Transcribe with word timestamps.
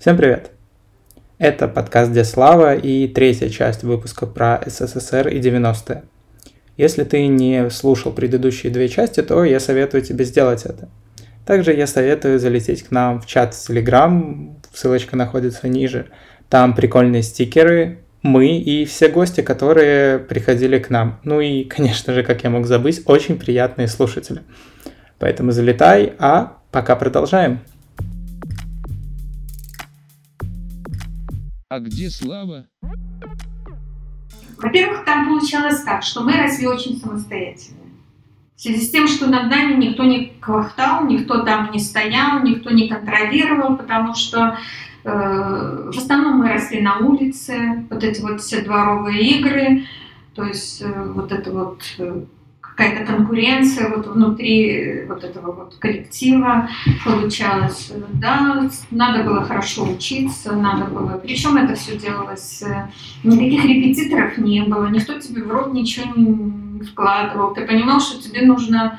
Всем 0.00 0.16
привет! 0.16 0.52
Это 1.36 1.68
подкаст 1.68 2.10
«Где 2.10 2.24
слава» 2.24 2.74
и 2.74 3.06
третья 3.06 3.50
часть 3.50 3.82
выпуска 3.82 4.24
про 4.24 4.58
СССР 4.64 5.28
и 5.28 5.38
90-е. 5.40 6.04
Если 6.78 7.04
ты 7.04 7.26
не 7.26 7.68
слушал 7.68 8.10
предыдущие 8.10 8.72
две 8.72 8.88
части, 8.88 9.20
то 9.20 9.44
я 9.44 9.60
советую 9.60 10.02
тебе 10.02 10.24
сделать 10.24 10.64
это. 10.64 10.88
Также 11.44 11.74
я 11.74 11.86
советую 11.86 12.38
залететь 12.38 12.84
к 12.84 12.90
нам 12.90 13.20
в 13.20 13.26
чат 13.26 13.52
в 13.52 13.68
Telegram, 13.68 14.54
ссылочка 14.72 15.16
находится 15.16 15.68
ниже. 15.68 16.06
Там 16.48 16.74
прикольные 16.74 17.22
стикеры, 17.22 17.98
мы 18.22 18.56
и 18.56 18.86
все 18.86 19.10
гости, 19.10 19.42
которые 19.42 20.18
приходили 20.18 20.78
к 20.78 20.88
нам. 20.88 21.20
Ну 21.24 21.42
и, 21.42 21.64
конечно 21.76 22.14
же, 22.14 22.22
как 22.22 22.42
я 22.42 22.48
мог 22.48 22.66
забыть, 22.66 23.02
очень 23.04 23.38
приятные 23.38 23.86
слушатели. 23.86 24.40
Поэтому 25.18 25.52
залетай, 25.52 26.14
а 26.18 26.56
пока 26.70 26.96
продолжаем. 26.96 27.60
А 31.70 31.78
где 31.78 32.10
Слава? 32.10 32.66
Во-первых, 34.58 35.04
там 35.04 35.28
получалось 35.28 35.82
так, 35.82 36.02
что 36.02 36.22
мы 36.22 36.32
росли 36.32 36.66
очень 36.66 36.96
самостоятельно. 36.96 37.78
В 38.56 38.60
связи 38.60 38.84
с 38.84 38.90
тем, 38.90 39.06
что 39.06 39.28
над 39.28 39.48
нами 39.48 39.86
никто 39.86 40.02
не 40.02 40.32
квахтал, 40.40 41.06
никто 41.06 41.44
там 41.44 41.70
не 41.70 41.78
стоял, 41.78 42.42
никто 42.42 42.70
не 42.70 42.88
контролировал, 42.88 43.76
потому 43.76 44.16
что 44.16 44.58
э, 45.04 45.90
в 45.92 45.96
основном 45.96 46.38
мы 46.38 46.48
росли 46.48 46.80
на 46.82 46.98
улице, 46.98 47.86
вот 47.88 48.02
эти 48.02 48.20
вот 48.20 48.40
все 48.40 48.62
дворовые 48.62 49.38
игры, 49.38 49.86
то 50.34 50.42
есть 50.42 50.82
э, 50.82 51.12
вот 51.12 51.30
это 51.30 51.52
вот 51.52 51.84
э, 51.98 52.24
какая-то 52.74 53.04
конкуренция 53.04 53.88
вот 53.88 54.06
внутри 54.06 55.04
вот 55.08 55.24
этого 55.24 55.52
вот 55.52 55.76
коллектива 55.78 56.68
получалось. 57.04 57.92
Да, 58.14 58.68
надо 58.90 59.24
было 59.24 59.44
хорошо 59.44 59.84
учиться, 59.84 60.52
надо 60.52 60.84
было... 60.86 61.18
Причем 61.18 61.56
это 61.56 61.74
все 61.74 61.98
делалось... 61.98 62.62
Э, 62.62 62.88
никаких 63.22 63.64
репетиторов 63.64 64.38
не 64.38 64.62
было, 64.62 64.86
никто 64.88 65.18
тебе 65.18 65.42
в 65.42 65.50
рот 65.50 65.72
ничего 65.72 66.06
не 66.16 66.84
вкладывал. 66.84 67.54
Ты 67.54 67.66
понимал, 67.66 68.00
что 68.00 68.22
тебе 68.22 68.42
нужно 68.46 68.98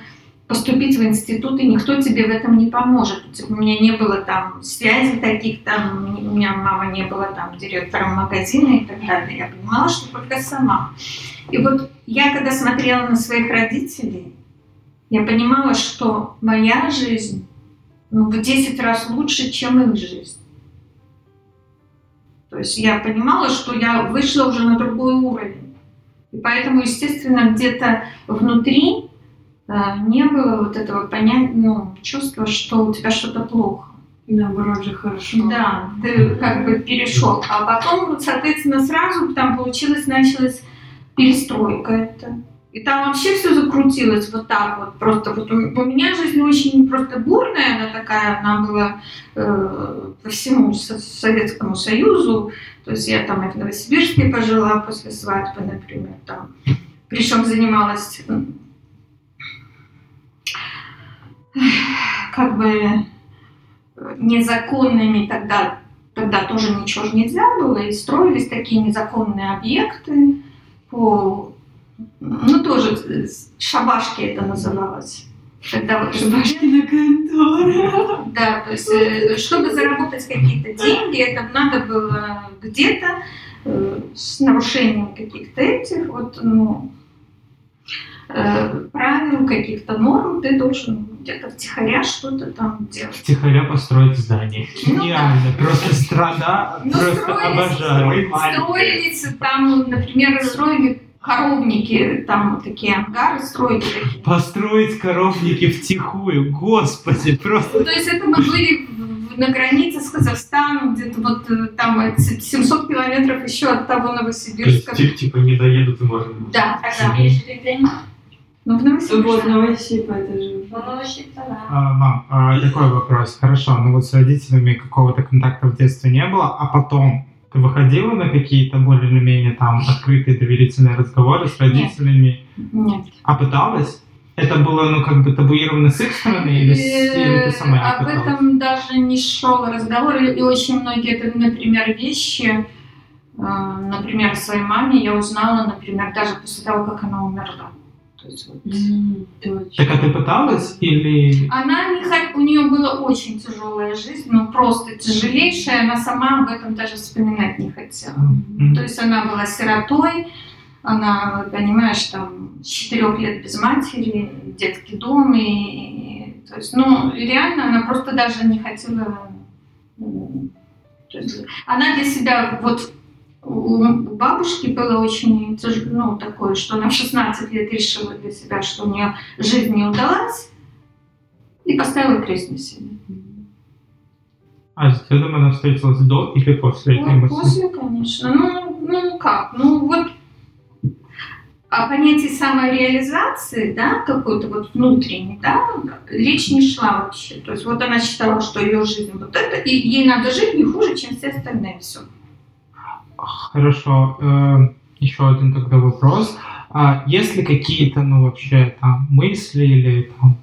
поступить 0.52 0.98
в 0.98 1.04
институт, 1.04 1.62
и 1.62 1.66
никто 1.66 2.02
тебе 2.02 2.28
в 2.28 2.30
этом 2.30 2.58
не 2.58 2.70
поможет. 2.70 3.24
У 3.48 3.56
меня 3.56 3.80
не 3.80 3.94
было 3.94 4.18
там 4.18 4.62
связей 4.62 5.18
таких, 5.18 5.64
там, 5.64 6.18
у 6.20 6.36
меня 6.36 6.54
мама 6.54 6.92
не 6.92 7.04
была 7.04 7.28
там 7.28 7.58
директором 7.58 8.16
магазина 8.16 8.76
и 8.76 8.86
так 8.86 9.00
далее. 9.08 9.38
Я 9.38 9.48
понимала, 9.48 9.88
что 9.88 10.12
только 10.12 10.42
сама. 10.42 10.92
И 11.52 11.58
вот 11.58 11.90
я, 12.06 12.34
когда 12.34 12.52
смотрела 12.52 13.08
на 13.08 13.16
своих 13.16 13.50
родителей, 13.50 14.36
я 15.10 15.22
понимала, 15.24 15.74
что 15.74 16.36
моя 16.42 16.90
жизнь 16.92 17.48
ну, 18.10 18.30
в 18.30 18.42
10 18.42 18.78
раз 18.82 19.10
лучше, 19.10 19.52
чем 19.52 19.82
их 19.82 19.96
жизнь. 19.96 20.38
То 22.50 22.58
есть 22.58 22.78
я 22.78 23.00
понимала, 23.00 23.50
что 23.50 23.74
я 23.74 24.02
вышла 24.02 24.50
уже 24.50 24.68
на 24.68 24.78
другой 24.78 25.14
уровень. 25.14 25.78
И 26.34 26.38
поэтому, 26.40 26.82
естественно, 26.82 27.52
где-то 27.52 28.04
внутри 28.28 29.11
не 30.08 30.24
было 30.26 30.64
вот 30.64 30.76
этого 30.76 31.08
понятия, 31.08 31.54
ну, 31.54 31.96
чувства, 32.02 32.46
что 32.46 32.86
у 32.86 32.94
тебя 32.94 33.12
что-то 33.12 33.42
плохо. 33.42 33.92
Наоборот 34.28 34.84
же 34.84 34.94
хорошо. 34.94 35.50
Да, 35.50 35.90
ты 36.02 36.36
как 36.36 36.66
бы 36.66 36.80
перешел. 36.80 37.44
А 37.50 37.66
потом, 37.66 38.20
соответственно, 38.20 38.86
сразу 38.86 39.34
там 39.34 39.58
получилось, 39.58 40.08
началось 40.08 40.62
перестройка 41.16 41.92
это. 41.94 42.42
И 42.72 42.80
там 42.80 43.08
вообще 43.08 43.36
все 43.36 43.54
закрутилось 43.54 44.32
вот 44.32 44.48
так 44.48 44.80
вот. 44.80 45.00
Просто 45.00 45.34
вот 45.34 45.52
у, 45.52 45.56
у 45.56 45.86
меня 45.86 46.16
жизнь 46.16 46.42
очень 46.42 46.88
просто 46.88 47.20
бурная, 47.20 47.76
она 47.76 47.92
такая, 47.92 48.40
она 48.40 48.62
была 48.62 49.02
э, 49.36 50.12
по 50.24 50.30
всему 50.30 50.74
Советскому 50.74 51.76
Союзу. 51.76 52.54
То 52.86 52.92
есть 52.92 53.08
я 53.10 53.24
там 53.24 53.48
и 53.48 53.52
в 53.52 53.56
Новосибирске 53.56 54.30
пожила 54.30 54.80
после 54.80 55.12
свадьбы, 55.12 55.62
например, 55.62 56.14
там. 56.26 56.56
Причем 57.10 57.44
занималась 57.44 58.22
как 62.34 62.58
бы 62.58 63.06
незаконными 64.18 65.28
тогда, 65.28 65.80
тогда 66.14 66.46
тоже 66.46 66.76
ничего 66.76 67.06
же 67.06 67.16
нельзя 67.16 67.44
было, 67.60 67.78
и 67.78 67.92
строились 67.92 68.48
такие 68.48 68.82
незаконные 68.82 69.54
объекты, 69.54 70.42
по, 70.90 71.54
ну 72.20 72.64
тоже 72.64 73.30
шабашки 73.58 74.22
это 74.22 74.46
называлось. 74.46 75.28
Когда 75.70 76.04
вот 76.04 76.16
Шабашкина 76.16 76.88
контора. 76.88 78.26
Да, 78.34 78.62
то 78.62 78.72
есть, 78.72 78.90
э, 78.92 79.38
чтобы 79.38 79.70
заработать 79.72 80.28
какие-то 80.28 80.74
деньги, 80.74 81.20
это 81.20 81.48
надо 81.54 81.86
было 81.86 82.50
где-то 82.62 83.08
э, 83.66 84.00
с 84.16 84.40
нарушением 84.40 85.14
каких-то 85.14 85.62
этих 85.62 86.08
вот, 86.08 86.40
ну, 86.42 86.92
э, 88.30 88.88
правил, 88.92 89.46
каких-то 89.46 90.00
норм, 90.00 90.42
ты 90.42 90.58
должен 90.58 91.11
где-то 91.22 91.50
втихаря 91.50 92.04
что-то 92.04 92.52
там 92.52 92.88
делать. 92.92 93.16
Втихаря 93.16 93.64
построить 93.64 94.18
здание. 94.18 94.68
Ну, 94.88 94.94
Гениально. 95.04 95.52
Да. 95.58 95.64
Просто 95.64 95.96
страна, 95.96 96.80
ну, 96.84 96.92
просто 96.92 97.16
строились, 97.16 97.58
обожаю. 97.58 98.24
Строились, 98.64 99.28
там, 99.40 99.90
например, 99.90 100.44
строили 100.44 101.02
коровники, 101.22 102.24
там 102.26 102.56
вот 102.56 102.64
такие 102.64 102.96
ангары 102.96 103.40
строили 103.44 103.82
такие. 103.82 104.24
Построить 104.24 105.00
коровники 105.00 105.70
втихую, 105.70 106.52
господи, 106.52 107.36
просто... 107.38 107.80
Ну, 107.80 107.86
то 107.86 107.92
есть 107.92 108.08
это 108.08 108.26
мы 108.26 108.38
были 108.38 108.88
на 109.38 109.50
границе 109.50 110.02
с 110.02 110.10
Казахстаном, 110.10 110.96
где-то 110.96 111.22
вот 111.22 111.50
э, 111.50 111.68
там 111.78 112.18
700 112.18 112.88
километров 112.88 113.44
еще 113.46 113.68
от 113.68 113.88
того 113.88 114.14
Новосибирска. 114.14 114.96
То 114.96 115.02
есть, 115.02 115.18
типа 115.18 115.38
не 115.38 115.56
доедут 115.56 116.02
и 116.02 116.04
можно... 116.04 116.34
Да, 116.52 116.82
да. 116.82 117.16
Ну, 118.64 118.78
в 118.78 118.84
Новосиб. 118.84 119.26
Вот, 119.26 119.44
Новосиб, 119.46 120.10
это 120.10 120.42
же. 120.42 120.66
Ну, 120.70 120.78
Новосиб, 120.86 121.34
да. 121.36 121.66
А, 121.70 121.94
мам, 121.94 122.26
а, 122.30 122.60
такой 122.60 122.92
вопрос. 122.92 123.38
Хорошо, 123.42 123.78
ну 123.80 123.94
вот 123.94 124.06
с 124.06 124.14
родителями 124.14 124.74
какого-то 124.74 125.24
контакта 125.24 125.68
в 125.68 125.78
детстве 125.78 126.12
не 126.12 126.26
было, 126.28 126.56
а 126.60 126.68
потом 126.68 127.26
ты 127.52 127.60
выходила 127.60 128.14
на 128.14 128.30
какие-то 128.30 128.78
более 128.78 129.10
или 129.10 129.20
менее 129.20 129.54
там 129.54 129.82
открытые 129.90 130.38
доверительные 130.38 130.96
разговоры 130.96 131.48
с 131.48 131.60
родителями? 131.60 132.42
Нет. 132.56 133.06
А 133.24 133.36
пыталась? 133.36 134.04
Это 134.36 134.58
было, 134.60 134.90
ну, 134.90 135.04
как 135.04 135.24
бы 135.24 135.34
табуировано 135.34 135.90
с 135.90 136.00
их 136.00 136.14
стороны 136.14 136.50
или, 136.50 136.74
или 136.74 137.46
ты 137.46 137.52
сама 137.52 137.78
не 137.78 137.84
Об 137.84 138.06
пыталась? 138.06 138.28
этом 138.28 138.60
даже 138.60 138.98
не 138.98 139.18
шел 139.18 139.66
разговор. 139.66 140.16
И 140.18 140.42
очень 140.42 140.82
многие, 140.82 141.18
это, 141.18 141.38
например, 141.38 141.96
вещи, 141.98 142.66
э, 143.38 143.42
например, 143.42 144.32
о 144.32 144.36
своей 144.36 144.62
маме 144.62 145.04
я 145.04 145.16
узнала, 145.16 145.66
например, 145.66 146.14
даже 146.14 146.36
после 146.36 146.64
того, 146.64 146.86
как 146.86 147.04
она 147.04 147.26
умерла. 147.26 147.72
То 148.22 148.28
есть, 148.28 148.48
вот, 148.48 149.76
Так 149.76 149.88
а 149.90 149.98
ты 149.98 150.12
пыталась 150.12 150.78
или... 150.80 151.48
Она 151.50 151.90
не 152.00 152.04
хот... 152.04 152.36
у 152.36 152.42
нее 152.42 152.70
была 152.70 153.00
очень 153.00 153.40
тяжелая 153.40 153.96
жизнь, 153.96 154.30
ну 154.30 154.52
просто 154.52 154.96
тяжелейшая, 154.96 155.82
она 155.82 155.98
сама 155.98 156.44
об 156.44 156.50
этом 156.50 156.76
даже 156.76 156.96
вспоминать 156.96 157.58
не 157.58 157.72
хотела. 157.72 158.18
Мгм. 158.18 158.76
То 158.76 158.84
есть 158.84 159.00
она 159.00 159.26
была 159.26 159.46
сиротой, 159.48 160.28
она, 160.84 161.48
понимаешь, 161.52 162.04
там 162.06 162.52
с 162.62 162.68
четырех 162.68 163.18
лет 163.18 163.44
без 163.44 163.60
матери, 163.60 164.32
детский 164.58 164.98
дом, 164.98 165.34
и, 165.34 165.40
и- 165.42 166.44
то 166.48 166.58
есть, 166.58 166.76
ну, 166.76 167.12
реально 167.16 167.70
она 167.70 167.88
просто 167.88 168.12
даже 168.14 168.46
не 168.46 168.60
хотела... 168.60 169.32
то 169.98 171.18
есть 171.18 171.44
она 171.66 171.96
для 171.96 172.06
себя, 172.06 172.60
вот 172.62 172.94
у 173.44 174.16
бабушки 174.16 174.68
было 174.68 175.00
очень 175.00 175.58
ну, 175.92 176.18
такое, 176.18 176.56
что 176.56 176.76
она 176.76 176.90
в 176.90 176.94
16 176.94 177.52
лет 177.52 177.72
решила 177.72 178.14
для 178.14 178.32
себя, 178.32 178.62
что 178.62 178.84
у 178.84 178.94
нее 178.94 179.16
жизнь 179.38 179.74
не 179.74 179.86
удалась, 179.86 180.52
и 181.66 181.78
поставила 181.78 182.22
крест 182.22 182.52
на 182.52 182.58
себе. 182.58 182.92
А 184.76 184.92
с 184.92 185.06
дедом 185.08 185.36
она 185.36 185.52
встретилась 185.52 186.00
до 186.00 186.34
или 186.36 186.54
после 186.54 187.00
этой 187.00 187.14
Ну, 187.14 187.20
мысли? 187.20 187.36
после, 187.36 187.70
конечно. 187.70 188.34
Ну, 188.34 188.80
ну 188.88 189.18
как? 189.18 189.54
Ну 189.58 189.86
вот 189.86 190.08
о 191.70 191.88
понятии 191.88 192.28
самореализации, 192.28 193.74
да, 193.74 194.00
какой-то 194.06 194.48
вот 194.48 194.74
внутренней, 194.74 195.40
да, 195.42 195.68
речь 196.10 196.52
не 196.52 196.62
шла 196.68 197.04
вообще. 197.04 197.36
То 197.36 197.52
есть 197.52 197.66
вот 197.66 197.82
она 197.82 198.00
считала, 198.00 198.42
что 198.42 198.60
ее 198.60 198.84
жизнь 198.86 199.12
вот 199.14 199.36
это, 199.36 199.58
и 199.58 199.74
ей 199.74 200.06
надо 200.06 200.32
жить 200.32 200.54
не 200.54 200.64
хуже, 200.64 200.96
чем 200.96 201.16
все 201.16 201.30
остальные. 201.30 201.80
Все. 201.80 202.00
Хорошо. 203.22 204.18
э, 204.20 204.70
еще 205.00 205.30
один 205.30 205.54
тогда 205.54 205.78
вопрос. 205.78 206.38
А 206.70 207.04
есть 207.08 207.36
ли 207.36 207.44
какие-то, 207.44 208.02
ну, 208.02 208.24
вообще, 208.24 208.76
там, 208.80 209.08
мысли 209.10 209.66
или 209.66 210.12
там, 210.20 210.38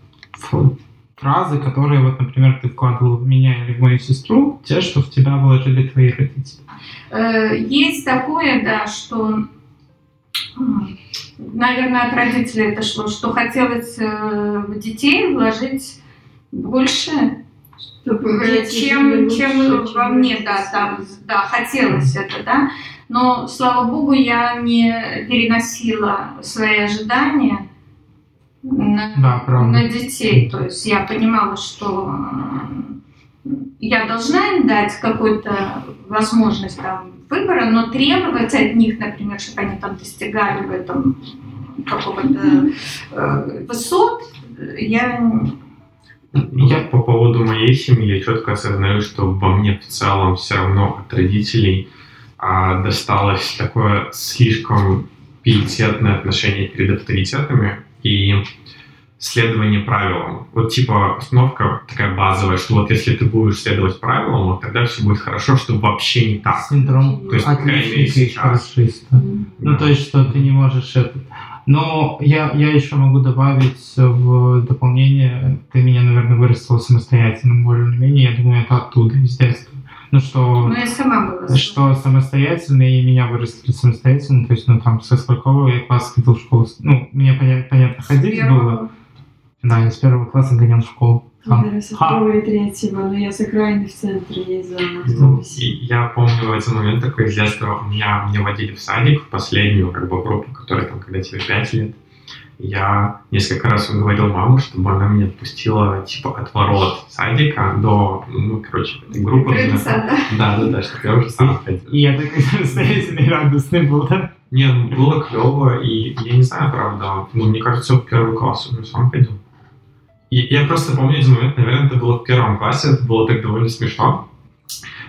фразы, 1.16 1.58
которые, 1.58 2.00
вот, 2.00 2.20
например, 2.20 2.58
ты 2.60 2.68
вкладывал 2.68 3.16
в 3.16 3.26
меня 3.26 3.64
или 3.64 3.74
в 3.74 3.80
мою 3.80 3.98
сестру, 3.98 4.60
те, 4.64 4.80
что 4.80 5.00
в 5.00 5.10
тебя 5.10 5.36
вложили 5.36 5.88
твои 5.88 6.10
родители? 6.10 6.62
Э, 7.10 7.56
Есть 7.58 8.04
такое, 8.04 8.62
да, 8.62 8.86
что, 8.86 9.44
наверное, 11.38 12.08
от 12.08 12.14
родителей 12.14 12.72
это 12.72 12.82
шло, 12.82 13.08
что 13.08 13.32
хотелось 13.32 13.98
э, 13.98 14.64
в 14.68 14.78
детей 14.78 15.32
вложить 15.32 16.00
больше 16.52 17.44
чем, 18.70 19.28
чем 19.30 19.84
во 19.94 20.08
мне, 20.08 20.40
да, 20.44 20.64
там, 20.72 21.04
да, 21.26 21.42
хотелось 21.42 22.14
это, 22.16 22.42
да. 22.44 22.70
Но, 23.08 23.46
слава 23.46 23.90
богу, 23.90 24.12
я 24.12 24.60
не 24.60 24.92
переносила 25.28 26.34
свои 26.42 26.80
ожидания 26.80 27.68
на, 28.62 29.12
да, 29.16 29.60
на 29.62 29.88
детей. 29.88 30.50
То 30.50 30.64
есть 30.64 30.84
я 30.84 31.00
понимала, 31.00 31.56
что 31.56 32.14
я 33.80 34.06
должна 34.06 34.48
им 34.48 34.66
дать 34.66 34.98
какую-то 35.00 35.84
возможность 36.08 36.80
там, 36.80 37.12
выбора, 37.30 37.66
но 37.66 37.90
требовать 37.90 38.54
от 38.54 38.74
них, 38.74 38.98
например, 38.98 39.40
чтобы 39.40 39.62
они 39.62 39.78
там 39.78 39.96
достигали 39.96 40.66
в 40.66 40.72
этом 40.72 41.16
какого-то 41.86 42.70
э, 43.12 43.66
высот, 43.66 44.22
я 44.76 45.20
я 46.32 46.80
по 46.90 47.00
поводу 47.00 47.44
моей 47.44 47.74
семьи, 47.74 48.16
я 48.16 48.20
четко 48.20 48.52
осознаю, 48.52 49.00
что 49.00 49.30
во 49.30 49.56
мне 49.56 49.78
в 49.78 49.86
целом 49.86 50.36
все 50.36 50.56
равно 50.56 51.00
от 51.00 51.14
родителей 51.14 51.88
а, 52.36 52.82
досталось 52.82 53.56
такое 53.58 54.08
слишком 54.12 55.08
пиететное 55.42 56.16
отношение 56.16 56.68
перед 56.68 56.98
авторитетами 56.98 57.80
и 58.02 58.34
следование 59.18 59.80
правилам. 59.80 60.46
Вот 60.52 60.72
типа 60.72 61.16
установка 61.18 61.82
такая 61.88 62.14
базовая, 62.14 62.56
что 62.56 62.74
вот 62.74 62.90
если 62.90 63.16
ты 63.16 63.24
будешь 63.24 63.60
следовать 63.60 63.98
правилам, 63.98 64.46
вот 64.46 64.60
тогда 64.60 64.84
все 64.84 65.02
будет 65.02 65.18
хорошо, 65.18 65.56
что 65.56 65.76
вообще 65.78 66.32
не 66.32 66.38
так. 66.38 66.60
Синдром 66.68 67.26
то 67.28 67.34
есть, 67.34 67.46
отличника 67.46 68.58
и. 68.76 68.80
Mm-hmm. 68.80 69.44
Ну, 69.58 69.76
то 69.76 69.86
есть, 69.86 70.02
что 70.02 70.24
ты 70.24 70.38
не 70.38 70.50
можешь 70.50 70.94
это... 70.94 71.18
Но 71.68 72.16
я, 72.22 72.50
я 72.52 72.72
еще 72.72 72.96
могу 72.96 73.20
добавить 73.20 73.92
в 73.94 74.62
дополнение, 74.62 75.58
ты 75.70 75.82
меня, 75.82 76.00
наверное, 76.00 76.38
вырастила 76.38 76.78
самостоятельно, 76.78 77.62
более-менее, 77.62 78.30
я 78.30 78.36
думаю, 78.38 78.62
это 78.62 78.78
оттуда, 78.78 79.16
из 79.16 79.36
детства. 79.36 79.76
Ну, 80.10 80.18
что... 80.18 80.66
Ну, 80.66 80.74
я 80.74 80.86
сама 80.86 81.26
была. 81.26 81.54
Что 81.54 81.94
самостоятельно, 81.94 82.84
и 82.84 83.04
меня 83.04 83.26
вырастили 83.26 83.72
самостоятельно, 83.72 84.46
то 84.46 84.54
есть, 84.54 84.66
ну, 84.66 84.80
там, 84.80 85.02
со 85.02 85.18
сколько 85.18 85.68
я 85.68 85.80
класс 85.80 86.14
ходил 86.14 86.36
в 86.36 86.40
школу, 86.40 86.66
ну, 86.78 87.06
мне, 87.12 87.34
понятно, 87.34 87.66
понятно 87.68 88.02
ходить 88.02 88.42
было. 88.48 88.88
Да, 89.62 89.80
я 89.80 89.90
с 89.90 89.96
первого 89.98 90.24
класса 90.24 90.56
гонял 90.56 90.80
в 90.80 90.86
школу. 90.86 91.30
Да, 91.48 91.80
со 91.80 91.96
второго 91.96 92.30
и 92.30 92.40
третьего, 92.42 93.02
но 93.02 93.14
я 93.14 93.32
с 93.32 93.40
окраины 93.40 93.86
в 93.86 93.94
центре 93.94 94.42
ездила 94.42 94.78
на 94.78 95.00
автобусе. 95.00 95.76
Ну, 95.80 95.86
я 95.86 96.06
помню 96.08 96.48
в 96.48 96.52
этот 96.52 96.72
момент 96.72 97.02
такой 97.02 97.26
из 97.26 97.34
детства, 97.34 97.82
меня, 97.88 98.26
меня 98.28 98.42
водили 98.42 98.74
в 98.74 98.80
садик, 98.80 99.22
в 99.22 99.28
последнюю 99.28 99.90
как 99.90 100.08
бы 100.08 100.22
группу, 100.22 100.52
которая 100.52 100.86
там, 100.86 101.00
когда 101.00 101.20
тебе 101.20 101.40
5 101.40 101.72
лет. 101.74 101.96
Я 102.60 103.20
несколько 103.30 103.68
раз 103.68 103.88
уговорил 103.88 104.32
маму, 104.32 104.58
чтобы 104.58 104.90
она 104.90 105.06
меня 105.06 105.26
отпустила 105.26 106.04
типа 106.04 106.40
от 106.40 106.52
ворот 106.52 107.04
садика 107.08 107.76
до, 107.78 108.24
ну, 108.28 108.60
короче, 108.68 108.98
этой 109.08 109.22
группы. 109.22 109.54
Да, 110.36 110.58
да, 110.58 110.64
да, 110.64 110.82
чтобы 110.82 111.00
я 111.04 111.14
уже 111.14 111.30
сам 111.30 111.60
ходил. 111.64 111.88
И 111.92 112.00
я 112.00 112.16
такой 112.16 112.42
самостоятельный 112.42 113.28
радостный 113.28 113.82
был, 113.82 114.08
да? 114.08 114.32
Нет, 114.50 114.74
ну, 114.74 114.96
было 114.96 115.22
клево, 115.22 115.80
и 115.80 116.16
я 116.24 116.36
не 116.36 116.42
знаю, 116.42 116.72
правда, 116.72 117.28
ну, 117.32 117.48
мне 117.48 117.60
кажется, 117.60 117.94
в 117.94 118.06
первый 118.06 118.36
класс 118.36 118.68
я 118.76 118.82
сам 118.82 119.10
ходил. 119.10 119.32
И 120.30 120.36
я 120.54 120.66
просто 120.66 120.96
помню 120.96 121.18
один 121.18 121.34
момент, 121.34 121.56
наверное, 121.56 121.86
это 121.86 121.96
было 121.96 122.18
в 122.18 122.24
первом 122.24 122.58
классе, 122.58 122.92
это 122.92 123.04
было 123.04 123.26
так 123.26 123.42
довольно 123.42 123.68
смешно. 123.68 124.28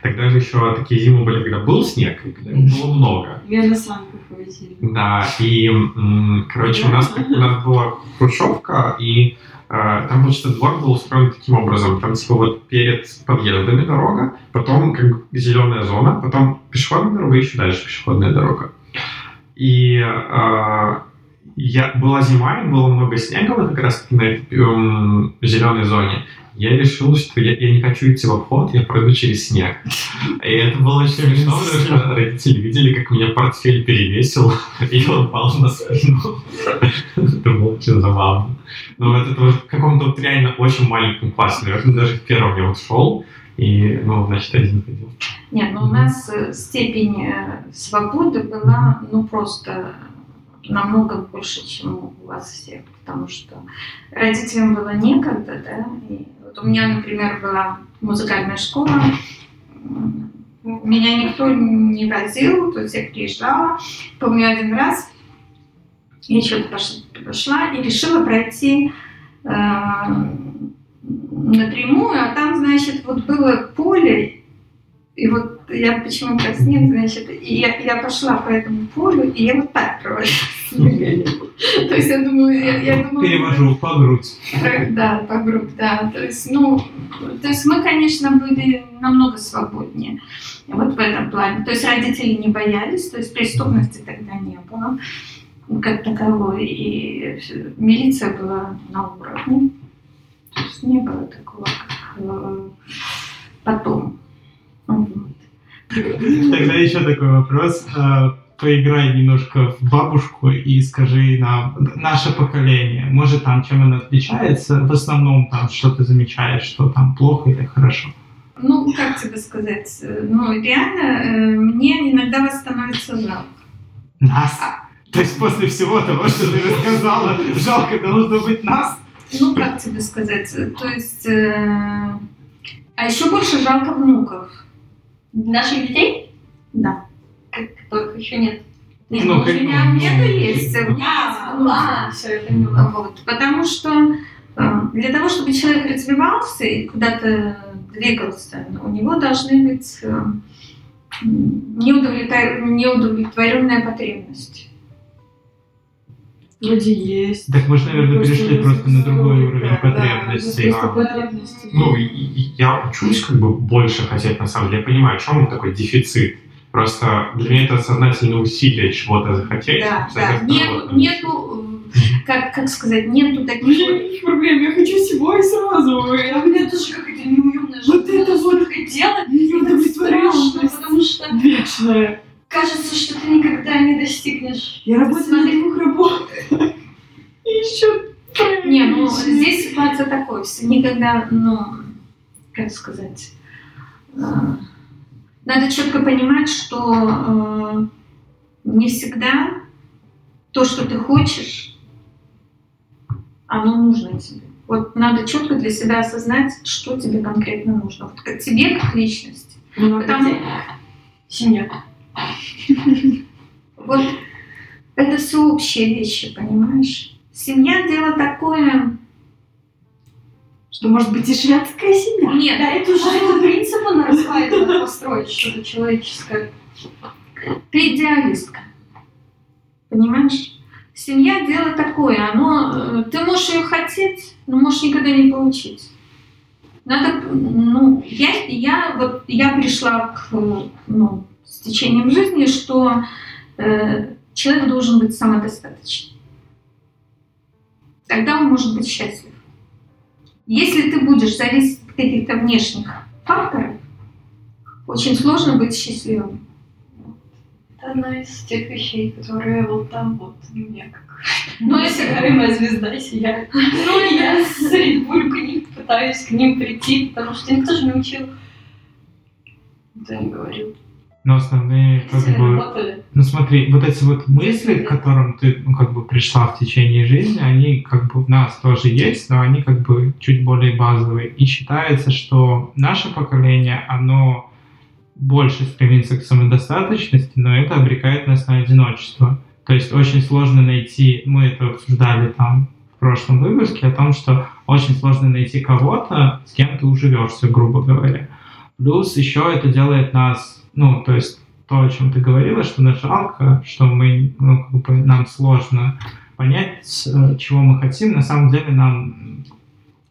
Тогда 0.01 0.29
же 0.29 0.37
еще 0.37 0.75
такие 0.75 1.01
зимы 1.01 1.25
были, 1.25 1.43
когда 1.43 1.59
был 1.59 1.83
снег, 1.83 2.25
и 2.25 2.31
когда 2.31 2.51
его 2.51 2.61
было 2.61 2.93
много. 2.93 3.41
Я 3.49 3.63
на 3.63 3.75
санках 3.75 4.21
возили. 4.29 4.77
Да, 4.79 5.27
и, 5.39 5.69
короче, 6.47 6.87
у 6.87 6.89
нас, 6.89 7.13
у 7.17 7.37
нас 7.37 7.65
была 7.65 7.95
хрущевка, 8.17 8.95
и 8.99 9.37
Uh, 9.71 10.07
там, 10.07 10.23
значит, 10.23 10.55
двор 10.55 10.79
был 10.79 10.93
устроен 10.93 11.31
таким 11.31 11.53
образом. 11.53 12.01
Там, 12.01 12.13
типа, 12.13 12.33
вот 12.33 12.67
перед 12.69 13.05
подъездами 13.27 13.85
дорога, 13.85 14.33
потом 14.51 14.95
как 14.95 15.09
бы 15.11 15.23
зеленая 15.31 15.83
зона, 15.83 16.19
потом 16.19 16.63
пешеходная 16.71 17.13
дорога, 17.13 17.35
и 17.35 17.41
еще 17.41 17.55
дальше 17.59 17.85
пешеходная 17.85 18.33
дорога. 18.33 18.71
И 19.55 19.99
uh, 19.99 21.01
я, 21.55 21.91
была 21.95 22.21
зима, 22.21 22.61
и 22.61 22.67
было 22.67 22.87
много 22.87 23.17
снега 23.17 23.53
вот 23.55 23.69
как 23.69 23.79
раз 23.79 24.07
на 24.09 24.23
эм, 24.23 25.35
зеленой 25.41 25.83
зоне. 25.83 26.25
Я 26.55 26.71
решил, 26.71 27.15
что 27.15 27.39
я, 27.39 27.53
я 27.55 27.71
не 27.71 27.81
хочу 27.81 28.11
идти 28.11 28.27
в 28.27 28.31
обход, 28.31 28.73
я 28.73 28.81
пройду 28.81 29.13
через 29.13 29.47
снег. 29.47 29.77
И 30.43 30.51
это 30.51 30.77
было 30.79 31.03
очень 31.03 31.13
смешно, 31.13 31.57
потому 31.57 31.83
что 31.83 32.15
родители 32.15 32.59
видели, 32.59 32.93
как 32.93 33.11
меня 33.11 33.29
портфель 33.29 33.85
перевесил, 33.85 34.51
и 34.91 35.05
он 35.07 35.27
упал 35.27 35.57
на 35.59 35.69
спину. 35.69 36.43
Это 37.15 37.49
было 37.49 37.75
очень 37.75 38.01
забавно. 38.01 38.55
Но 38.97 39.21
это 39.21 39.51
в 39.51 39.65
каком-то 39.67 40.07
вот 40.07 40.19
реально 40.19 40.53
очень 40.57 40.87
маленьком 40.87 41.31
классе, 41.31 41.65
наверное, 41.65 41.95
даже 41.95 42.17
в 42.17 42.21
первом 42.21 42.57
я 42.57 42.67
вот 42.67 42.77
шел, 42.77 43.25
и, 43.55 43.99
ну, 44.03 44.25
значит, 44.27 44.55
один 44.55 44.83
ходил. 44.83 45.09
Нет, 45.51 45.73
ну 45.73 45.83
у 45.83 45.87
нас 45.87 46.29
э, 46.29 46.53
степень 46.53 47.25
э, 47.25 47.63
свободы 47.73 48.43
была, 48.43 49.01
ну, 49.11 49.23
просто 49.23 49.95
намного 50.67 51.17
больше, 51.17 51.67
чем 51.67 52.13
у 52.21 52.27
вас 52.27 52.51
всех, 52.51 52.81
потому 52.99 53.27
что 53.27 53.55
родителям 54.11 54.75
было 54.75 54.93
некогда, 54.93 55.61
да, 55.63 55.85
и 56.09 56.27
вот 56.43 56.59
у 56.59 56.67
меня, 56.67 56.87
например, 56.87 57.39
была 57.41 57.79
музыкальная 58.01 58.57
школа, 58.57 58.89
меня 60.63 61.23
никто 61.23 61.49
не 61.49 62.11
возил, 62.11 62.71
то 62.73 62.81
есть 62.81 62.95
я 62.95 63.03
приезжала, 63.03 63.79
помню 64.19 64.49
один 64.49 64.73
раз, 64.73 65.09
я 66.23 66.41
что-то 66.41 66.69
пошла, 67.25 67.71
и 67.71 67.81
решила 67.81 68.23
пройти 68.23 68.91
э, 69.43 69.49
напрямую, 71.01 72.21
а 72.21 72.35
там, 72.35 72.57
значит, 72.57 73.03
вот 73.05 73.25
было 73.25 73.71
поле, 73.75 74.38
и 75.19 75.27
вот 75.27 75.69
я 75.69 75.99
почему 75.99 76.37
про 76.37 76.53
снег, 76.53 76.89
значит, 76.89 77.29
и 77.29 77.55
я, 77.55 77.77
я 77.77 78.01
пошла 78.01 78.37
по 78.37 78.49
этому 78.49 78.87
полю, 78.87 79.31
и 79.33 79.43
я 79.43 79.55
вот 79.55 79.73
так 79.73 80.01
проводила 80.01 81.25
То 81.89 81.95
есть 81.95 82.09
я 82.09 82.23
думала, 82.23 82.49
я, 82.49 82.77
я 82.77 83.03
думала... 83.03 83.23
Перевожу 83.23 83.75
по 83.75 83.99
грудь. 83.99 84.37
Да, 84.91 85.25
по 85.27 85.39
грудь, 85.39 85.75
да. 85.75 86.09
То 86.13 86.23
есть, 86.23 86.49
ну, 86.49 86.79
то 87.41 87.47
есть 87.47 87.65
мы, 87.65 87.83
конечно, 87.83 88.31
были 88.31 88.85
намного 89.01 89.37
свободнее 89.37 90.21
вот 90.67 90.95
в 90.95 90.99
этом 90.99 91.29
плане. 91.31 91.65
То 91.65 91.71
есть 91.71 91.83
родители 91.83 92.41
не 92.41 92.47
боялись, 92.47 93.09
то 93.09 93.17
есть 93.17 93.33
преступности 93.33 94.01
тогда 94.05 94.35
не 94.39 94.57
было 94.69 94.97
как 95.81 96.03
таковой, 96.03 96.65
и 96.65 97.39
милиция 97.77 98.35
была 98.37 98.79
на 98.89 99.09
уровне. 99.09 99.69
То 100.55 100.61
есть 100.61 100.83
не 100.83 100.99
было 100.99 101.25
такого, 101.25 101.65
как 101.65 102.17
э, 102.17 102.69
потом. 103.63 104.18
Вот. 104.97 105.37
Тогда 105.89 106.73
еще 106.73 106.99
такой 106.99 107.29
вопрос. 107.29 107.85
А, 107.95 108.37
поиграй 108.57 109.15
немножко 109.15 109.75
в 109.79 109.89
бабушку 109.89 110.49
и 110.49 110.81
скажи 110.81 111.37
нам, 111.39 111.77
наше 111.95 112.33
поколение, 112.33 113.05
может 113.05 113.43
там 113.43 113.63
чем 113.63 113.83
оно 113.83 113.97
отличается? 113.97 114.81
В 114.81 114.91
основном 114.91 115.49
там 115.49 115.69
что 115.69 115.91
ты 115.91 116.03
замечаешь, 116.03 116.63
что 116.63 116.89
там 116.89 117.15
плохо 117.15 117.49
или 117.49 117.65
хорошо? 117.65 118.09
Ну, 118.61 118.91
как 118.93 119.19
тебе 119.21 119.37
сказать? 119.37 120.03
Ну, 120.03 120.61
реально, 120.61 121.23
э, 121.23 121.59
мне 121.59 122.11
иногда 122.11 122.41
вас 122.41 122.59
становится 122.59 123.19
жалко. 123.19 123.47
Нас? 124.19 124.59
А. 124.61 124.89
То 125.11 125.21
есть 125.21 125.39
после 125.39 125.67
всего 125.67 126.01
того, 126.01 126.27
что 126.27 126.51
ты 126.51 126.59
рассказала, 126.69 127.37
жалко 127.55 127.99
должно 127.99 128.41
быть 128.41 128.63
нас? 128.63 128.97
Ну, 129.39 129.55
как 129.55 129.81
тебе 129.81 130.01
сказать? 130.01 130.53
То 130.77 130.87
есть... 130.87 131.25
Э, 131.25 132.19
а 132.95 133.05
еще 133.05 133.29
больше 133.29 133.59
жалко 133.63 133.93
внуков. 133.93 134.51
Наших 135.33 135.87
детей? 135.87 136.31
Да. 136.73 137.05
Которых 137.51 138.17
еще 138.17 138.37
нет. 138.37 138.61
Нет, 139.09 139.25
ну, 139.25 139.41
у 139.41 139.45
меня 139.45 139.85
ну, 139.85 139.95
нету 139.95 140.23
есть. 140.23 140.77
У 140.77 140.91
меня 140.91 141.55
ну, 141.57 141.67
а, 141.69 142.11
все, 142.11 142.35
я 142.35 142.41
поняла. 142.41 142.91
Вот, 142.95 143.21
потому 143.25 143.63
что 143.63 144.15
э, 144.55 144.81
для 144.93 145.11
того, 145.11 145.29
чтобы 145.29 145.51
человек 145.51 145.91
развивался 145.91 146.65
и 146.65 146.87
куда-то 146.87 147.57
двигался, 147.91 148.67
у 148.83 148.89
него 148.89 149.15
должны 149.15 149.67
быть 149.67 149.97
э, 150.03 150.25
неудовлетворенная 151.23 153.83
потребность. 153.83 154.68
Вроде 156.61 156.93
есть. 156.93 157.51
Так 157.51 157.67
мы 157.69 157.77
же, 157.77 157.85
наверное, 157.85 158.21
перешли 158.21 158.57
просто 158.57 158.89
на 158.89 159.03
другой 159.03 159.43
уровень 159.45 159.77
потребностей. 159.77 160.71
Да, 160.71 160.87
потребностей. 160.87 161.69
Ну, 161.71 161.95
я 161.95 162.83
учусь 162.89 163.23
как 163.23 163.39
бы 163.39 163.53
больше 163.53 164.01
хотеть, 164.07 164.39
на 164.39 164.47
самом 164.47 164.69
деле. 164.69 164.81
Я 164.81 164.85
понимаю, 164.85 165.19
в 165.19 165.23
чем 165.23 165.47
такой 165.47 165.73
дефицит. 165.73 166.37
Просто 166.71 167.29
для 167.35 167.49
меня 167.49 167.65
это 167.65 167.77
сознательное 167.77 168.39
усилие 168.39 168.91
чего-то 168.91 169.35
захотеть. 169.35 169.83
Да, 169.83 170.09
да. 170.13 170.39
Нету, 170.43 170.95
нету, 170.95 171.65
как, 172.25 172.53
как 172.53 172.67
сказать, 172.67 173.07
нету 173.07 173.45
таких... 173.45 173.65
Никаких 173.65 174.21
проблем, 174.21 174.61
я 174.61 174.71
хочу 174.71 174.97
всего 174.97 175.37
и 175.37 175.41
сразу. 175.41 176.11
А 176.11 176.45
меня 176.45 176.69
тоже 176.69 176.93
какая-то 176.93 177.27
неуютная 177.27 177.81
Вот 177.87 178.09
это 178.09 178.37
вот 178.37 178.67
делать, 178.67 179.29
неудовлетворенность. 179.29 180.75
Потому 180.75 181.01
что... 181.01 181.25
Вечная 181.41 182.21
кажется, 182.49 182.95
что 182.95 183.19
ты 183.21 183.27
никогда 183.29 183.79
не 183.79 183.99
достигнешь. 183.99 184.81
Я 184.85 184.99
работаю 184.99 185.37
на 185.37 185.51
двух 185.51 185.77
работах. 185.77 186.29
И 187.45 187.49
еще 187.49 188.09
Не, 188.65 188.83
ну 188.85 189.07
здесь 189.07 189.69
ситуация 189.69 190.05
такой, 190.05 190.43
никогда, 190.61 191.27
ну, 191.31 191.57
как 192.53 192.69
сказать, 192.71 193.31
э, 194.13 194.19
надо 195.45 195.71
четко 195.71 195.99
понимать, 195.99 196.47
что 196.47 196.93
э, 196.93 197.87
не 198.65 198.87
всегда 198.87 199.61
то, 200.51 200.63
что 200.63 200.87
ты 200.87 200.99
хочешь, 200.99 201.75
оно 203.47 203.77
нужно 203.77 204.19
тебе. 204.19 204.41
Вот 204.67 204.95
надо 204.95 205.27
четко 205.27 205.55
для 205.55 205.71
себя 205.71 206.01
осознать, 206.01 206.53
что 206.63 206.99
тебе 206.99 207.23
конкретно 207.23 207.77
нужно. 207.77 208.07
Вот 208.07 208.39
тебе, 208.39 208.79
как 208.79 208.95
личности. 208.95 209.57
Много 209.75 210.01
Потому- 210.01 210.29
денег. 210.29 210.41
Семья. 211.27 211.83
Вот 213.77 214.01
это 214.95 215.17
все 215.17 215.41
общие 215.41 215.95
вещи, 215.95 216.33
понимаешь? 216.35 217.17
Семья 217.31 217.87
дело 217.87 218.11
такое. 218.13 218.97
Что 220.69 220.89
может 220.89 221.11
быть 221.11 221.27
и 221.29 221.33
шведская 221.33 221.93
семья. 221.93 222.33
Нет, 222.33 222.59
Да, 222.59 222.71
это 222.71 222.91
уже 222.91 223.09
этот 223.09 223.41
принцип 223.41 223.81
он 223.85 224.01
рассматривает, 224.01 224.81
построить 224.81 225.29
что-то 225.29 225.63
человеческое. 225.63 226.51
ты 227.71 227.95
идеалистка. 227.95 228.59
Понимаешь? 229.89 230.59
Семья 230.93 231.45
дело 231.47 231.71
такое, 231.71 232.29
оно, 232.29 232.73
э, 232.75 233.03
ты 233.09 233.21
можешь 233.21 233.49
ее 233.49 233.63
хотеть, 233.63 234.35
но 234.47 234.57
можешь 234.57 234.83
никогда 234.83 235.09
не 235.09 235.31
получить. 235.31 235.89
Надо, 236.83 237.21
ну, 237.33 238.03
я, 238.05 238.43
я, 238.47 238.95
вот, 238.97 239.23
я 239.27 239.53
пришла 239.53 240.09
к, 240.09 240.29
ну, 240.87 241.23
с 241.49 241.59
течением 241.61 242.11
жизни, 242.11 242.45
что 242.45 243.03
э, 243.57 244.13
человек 244.33 244.67
должен 244.69 244.99
быть 244.99 245.15
самодостаточным. 245.17 246.19
Тогда 248.07 248.39
он 248.39 248.47
может 248.49 248.75
быть 248.75 248.87
счастлив. 248.87 249.33
Если 250.47 250.89
ты 250.91 251.01
будешь 251.05 251.37
зависеть 251.37 251.81
от 251.87 251.95
каких-то 251.95 252.37
внешних 252.37 252.91
факторов, 253.25 253.75
очень 254.87 255.15
сложно 255.15 255.57
быть 255.57 255.75
счастливым. 255.75 256.47
Это 257.77 257.91
одна 257.91 258.21
из 258.21 258.43
тех 258.45 258.69
вещей, 258.69 259.11
которые 259.11 259.65
вот 259.67 259.89
там 259.91 260.17
вот 260.17 260.35
у 260.51 260.57
меня 260.57 260.89
как 260.89 261.03
Но 261.59 261.79
это- 261.79 261.89
Несгораемая 262.01 262.55
звезда 262.55 262.99
сияет. 262.99 263.49
Ну, 263.53 264.15
я 264.15 264.43
среди 264.45 265.05
бурь 265.05 265.29
к 265.29 265.33
ним 265.35 265.65
пытаюсь 265.75 266.25
к 266.25 266.31
ним 266.31 266.57
прийти, 266.59 267.07
потому 267.07 267.35
что 267.35 267.53
никто 267.53 267.75
же 267.75 267.85
не 267.85 267.93
учил. 267.93 268.29
Никто 269.95 270.15
не 270.15 270.29
говорил. 270.29 270.75
Но 271.29 271.35
основные, 271.35 272.07
как 272.11 272.25
бы, 272.39 272.55
работали. 272.55 273.03
Ну 273.13 273.21
смотри, 273.21 273.71
вот 273.71 273.83
эти 273.83 274.03
вот 274.03 274.27
мысли, 274.27 274.79
к 274.79 274.87
которым 274.87 275.37
ты 275.37 275.61
ну, 275.63 275.75
как 275.75 275.93
бы 275.93 276.03
пришла 276.03 276.47
в 276.47 276.57
течение 276.57 277.05
жизни, 277.05 277.39
они 277.39 277.81
как 277.81 278.11
бы 278.11 278.23
в 278.23 278.29
нас 278.29 278.57
тоже 278.63 278.87
есть, 278.87 279.29
но 279.29 279.41
они 279.41 279.61
как 279.61 279.81
бы 279.81 280.15
чуть 280.17 280.43
более 280.43 280.75
базовые. 280.75 281.27
И 281.27 281.45
считается, 281.45 282.09
что 282.09 282.73
наше 282.75 283.13
поколение, 283.13 283.85
оно 283.87 284.49
больше 285.13 285.65
стремится 285.65 286.17
к 286.17 286.23
самодостаточности, 286.23 287.33
но 287.35 287.55
это 287.55 287.75
обрекает 287.75 288.25
нас 288.25 288.47
на 288.47 288.57
одиночество. 288.57 289.39
То 289.67 289.75
есть 289.75 289.93
очень 289.93 290.23
сложно 290.23 290.63
найти, 290.63 291.21
мы 291.27 291.45
это 291.45 291.67
обсуждали 291.67 292.29
там 292.29 292.69
в 292.95 292.99
прошлом 293.01 293.43
выпуске, 293.43 293.85
о 293.85 293.91
том, 293.91 294.13
что 294.13 294.47
очень 294.65 294.95
сложно 294.95 295.29
найти 295.29 295.59
кого-то, 295.59 296.41
с 296.47 296.53
кем 296.53 296.75
ты 296.79 296.87
уживешься, 296.87 297.47
грубо 297.49 297.83
говоря. 297.83 298.29
Плюс 298.79 299.15
еще 299.15 299.51
это 299.53 299.67
делает 299.67 300.11
нас, 300.13 300.58
ну, 300.79 301.03
то 301.03 301.13
есть 301.13 301.41
то, 301.67 301.81
о 301.81 301.89
чем 301.89 302.11
ты 302.13 302.21
говорила, 302.21 302.63
что 302.63 302.81
нас 302.81 303.01
жалко, 303.01 303.61
что 303.65 303.85
мы, 303.85 304.33
ну, 304.39 304.81
как 304.81 304.95
бы 304.95 305.05
нам 305.05 305.27
сложно 305.27 305.99
понять, 306.37 307.05
э, 307.05 307.35
чего 307.37 307.59
мы 307.59 307.79
хотим. 307.81 308.13
На 308.13 308.21
самом 308.21 308.49
деле 308.49 308.71
нам 308.71 309.43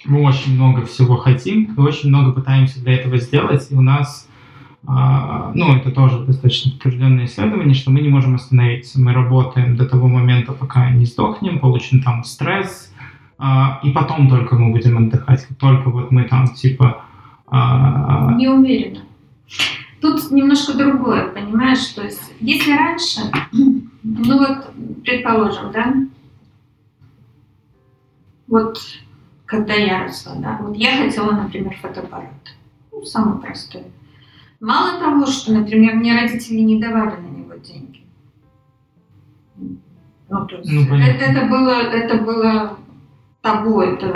мы 0.04 0.22
очень 0.22 0.54
много 0.56 0.84
всего 0.84 1.16
хотим 1.16 1.74
и 1.74 1.80
очень 1.80 2.10
много 2.10 2.32
пытаемся 2.32 2.80
для 2.80 2.96
этого 2.96 3.16
сделать, 3.16 3.66
и 3.70 3.74
у 3.74 3.80
нас 3.80 4.28
а, 4.86 5.50
ну, 5.54 5.74
это 5.74 5.90
тоже 5.90 6.20
достаточно 6.20 6.70
подтвержденное 6.72 7.24
исследование, 7.24 7.74
что 7.74 7.90
мы 7.90 8.00
не 8.00 8.08
можем 8.08 8.34
остановиться. 8.34 9.00
Мы 9.00 9.12
работаем 9.12 9.76
до 9.76 9.86
того 9.86 10.06
момента, 10.06 10.52
пока 10.52 10.90
не 10.90 11.06
сдохнем, 11.06 11.58
получим 11.58 12.02
там 12.02 12.24
стресс, 12.24 12.92
а, 13.38 13.80
и 13.82 13.90
потом 13.90 14.28
только 14.28 14.54
мы 14.54 14.70
будем 14.70 14.98
отдыхать. 14.98 15.46
Только 15.58 15.88
вот 15.90 16.10
мы 16.10 16.24
там 16.24 16.48
типа 16.48 17.02
а, 17.46 18.34
Не 18.34 18.48
уверена. 18.48 19.00
Тут 20.00 20.30
немножко 20.30 20.74
другое, 20.74 21.28
понимаешь? 21.28 21.86
То 21.88 22.02
есть, 22.02 22.32
если 22.40 22.72
раньше, 22.72 23.20
ну 23.52 24.38
вот, 24.38 24.70
предположим, 25.04 25.72
да, 25.72 25.94
вот 28.46 28.78
когда 29.46 29.74
я 29.74 30.04
росла, 30.04 30.34
да, 30.36 30.58
вот 30.60 30.76
я 30.76 30.96
хотела, 30.98 31.32
например, 31.32 31.74
фотоаппарат. 31.80 32.54
Ну, 32.92 33.04
самый 33.04 33.40
простой. 33.40 33.84
Мало 34.60 34.98
того, 34.98 35.26
что, 35.26 35.52
например, 35.52 35.94
мне 35.94 36.14
родители 36.14 36.60
не 36.60 36.80
давали 36.80 37.20
на 37.20 37.28
него 37.28 37.54
деньги. 37.54 38.02
Ну, 39.56 40.46
то 40.46 40.56
есть, 40.56 40.70
Ну, 40.70 40.96
это, 40.96 41.24
это 41.24 41.46
было, 41.46 41.70
это 41.70 42.22
было 42.22 42.78
табу, 43.40 43.80
это 43.80 44.14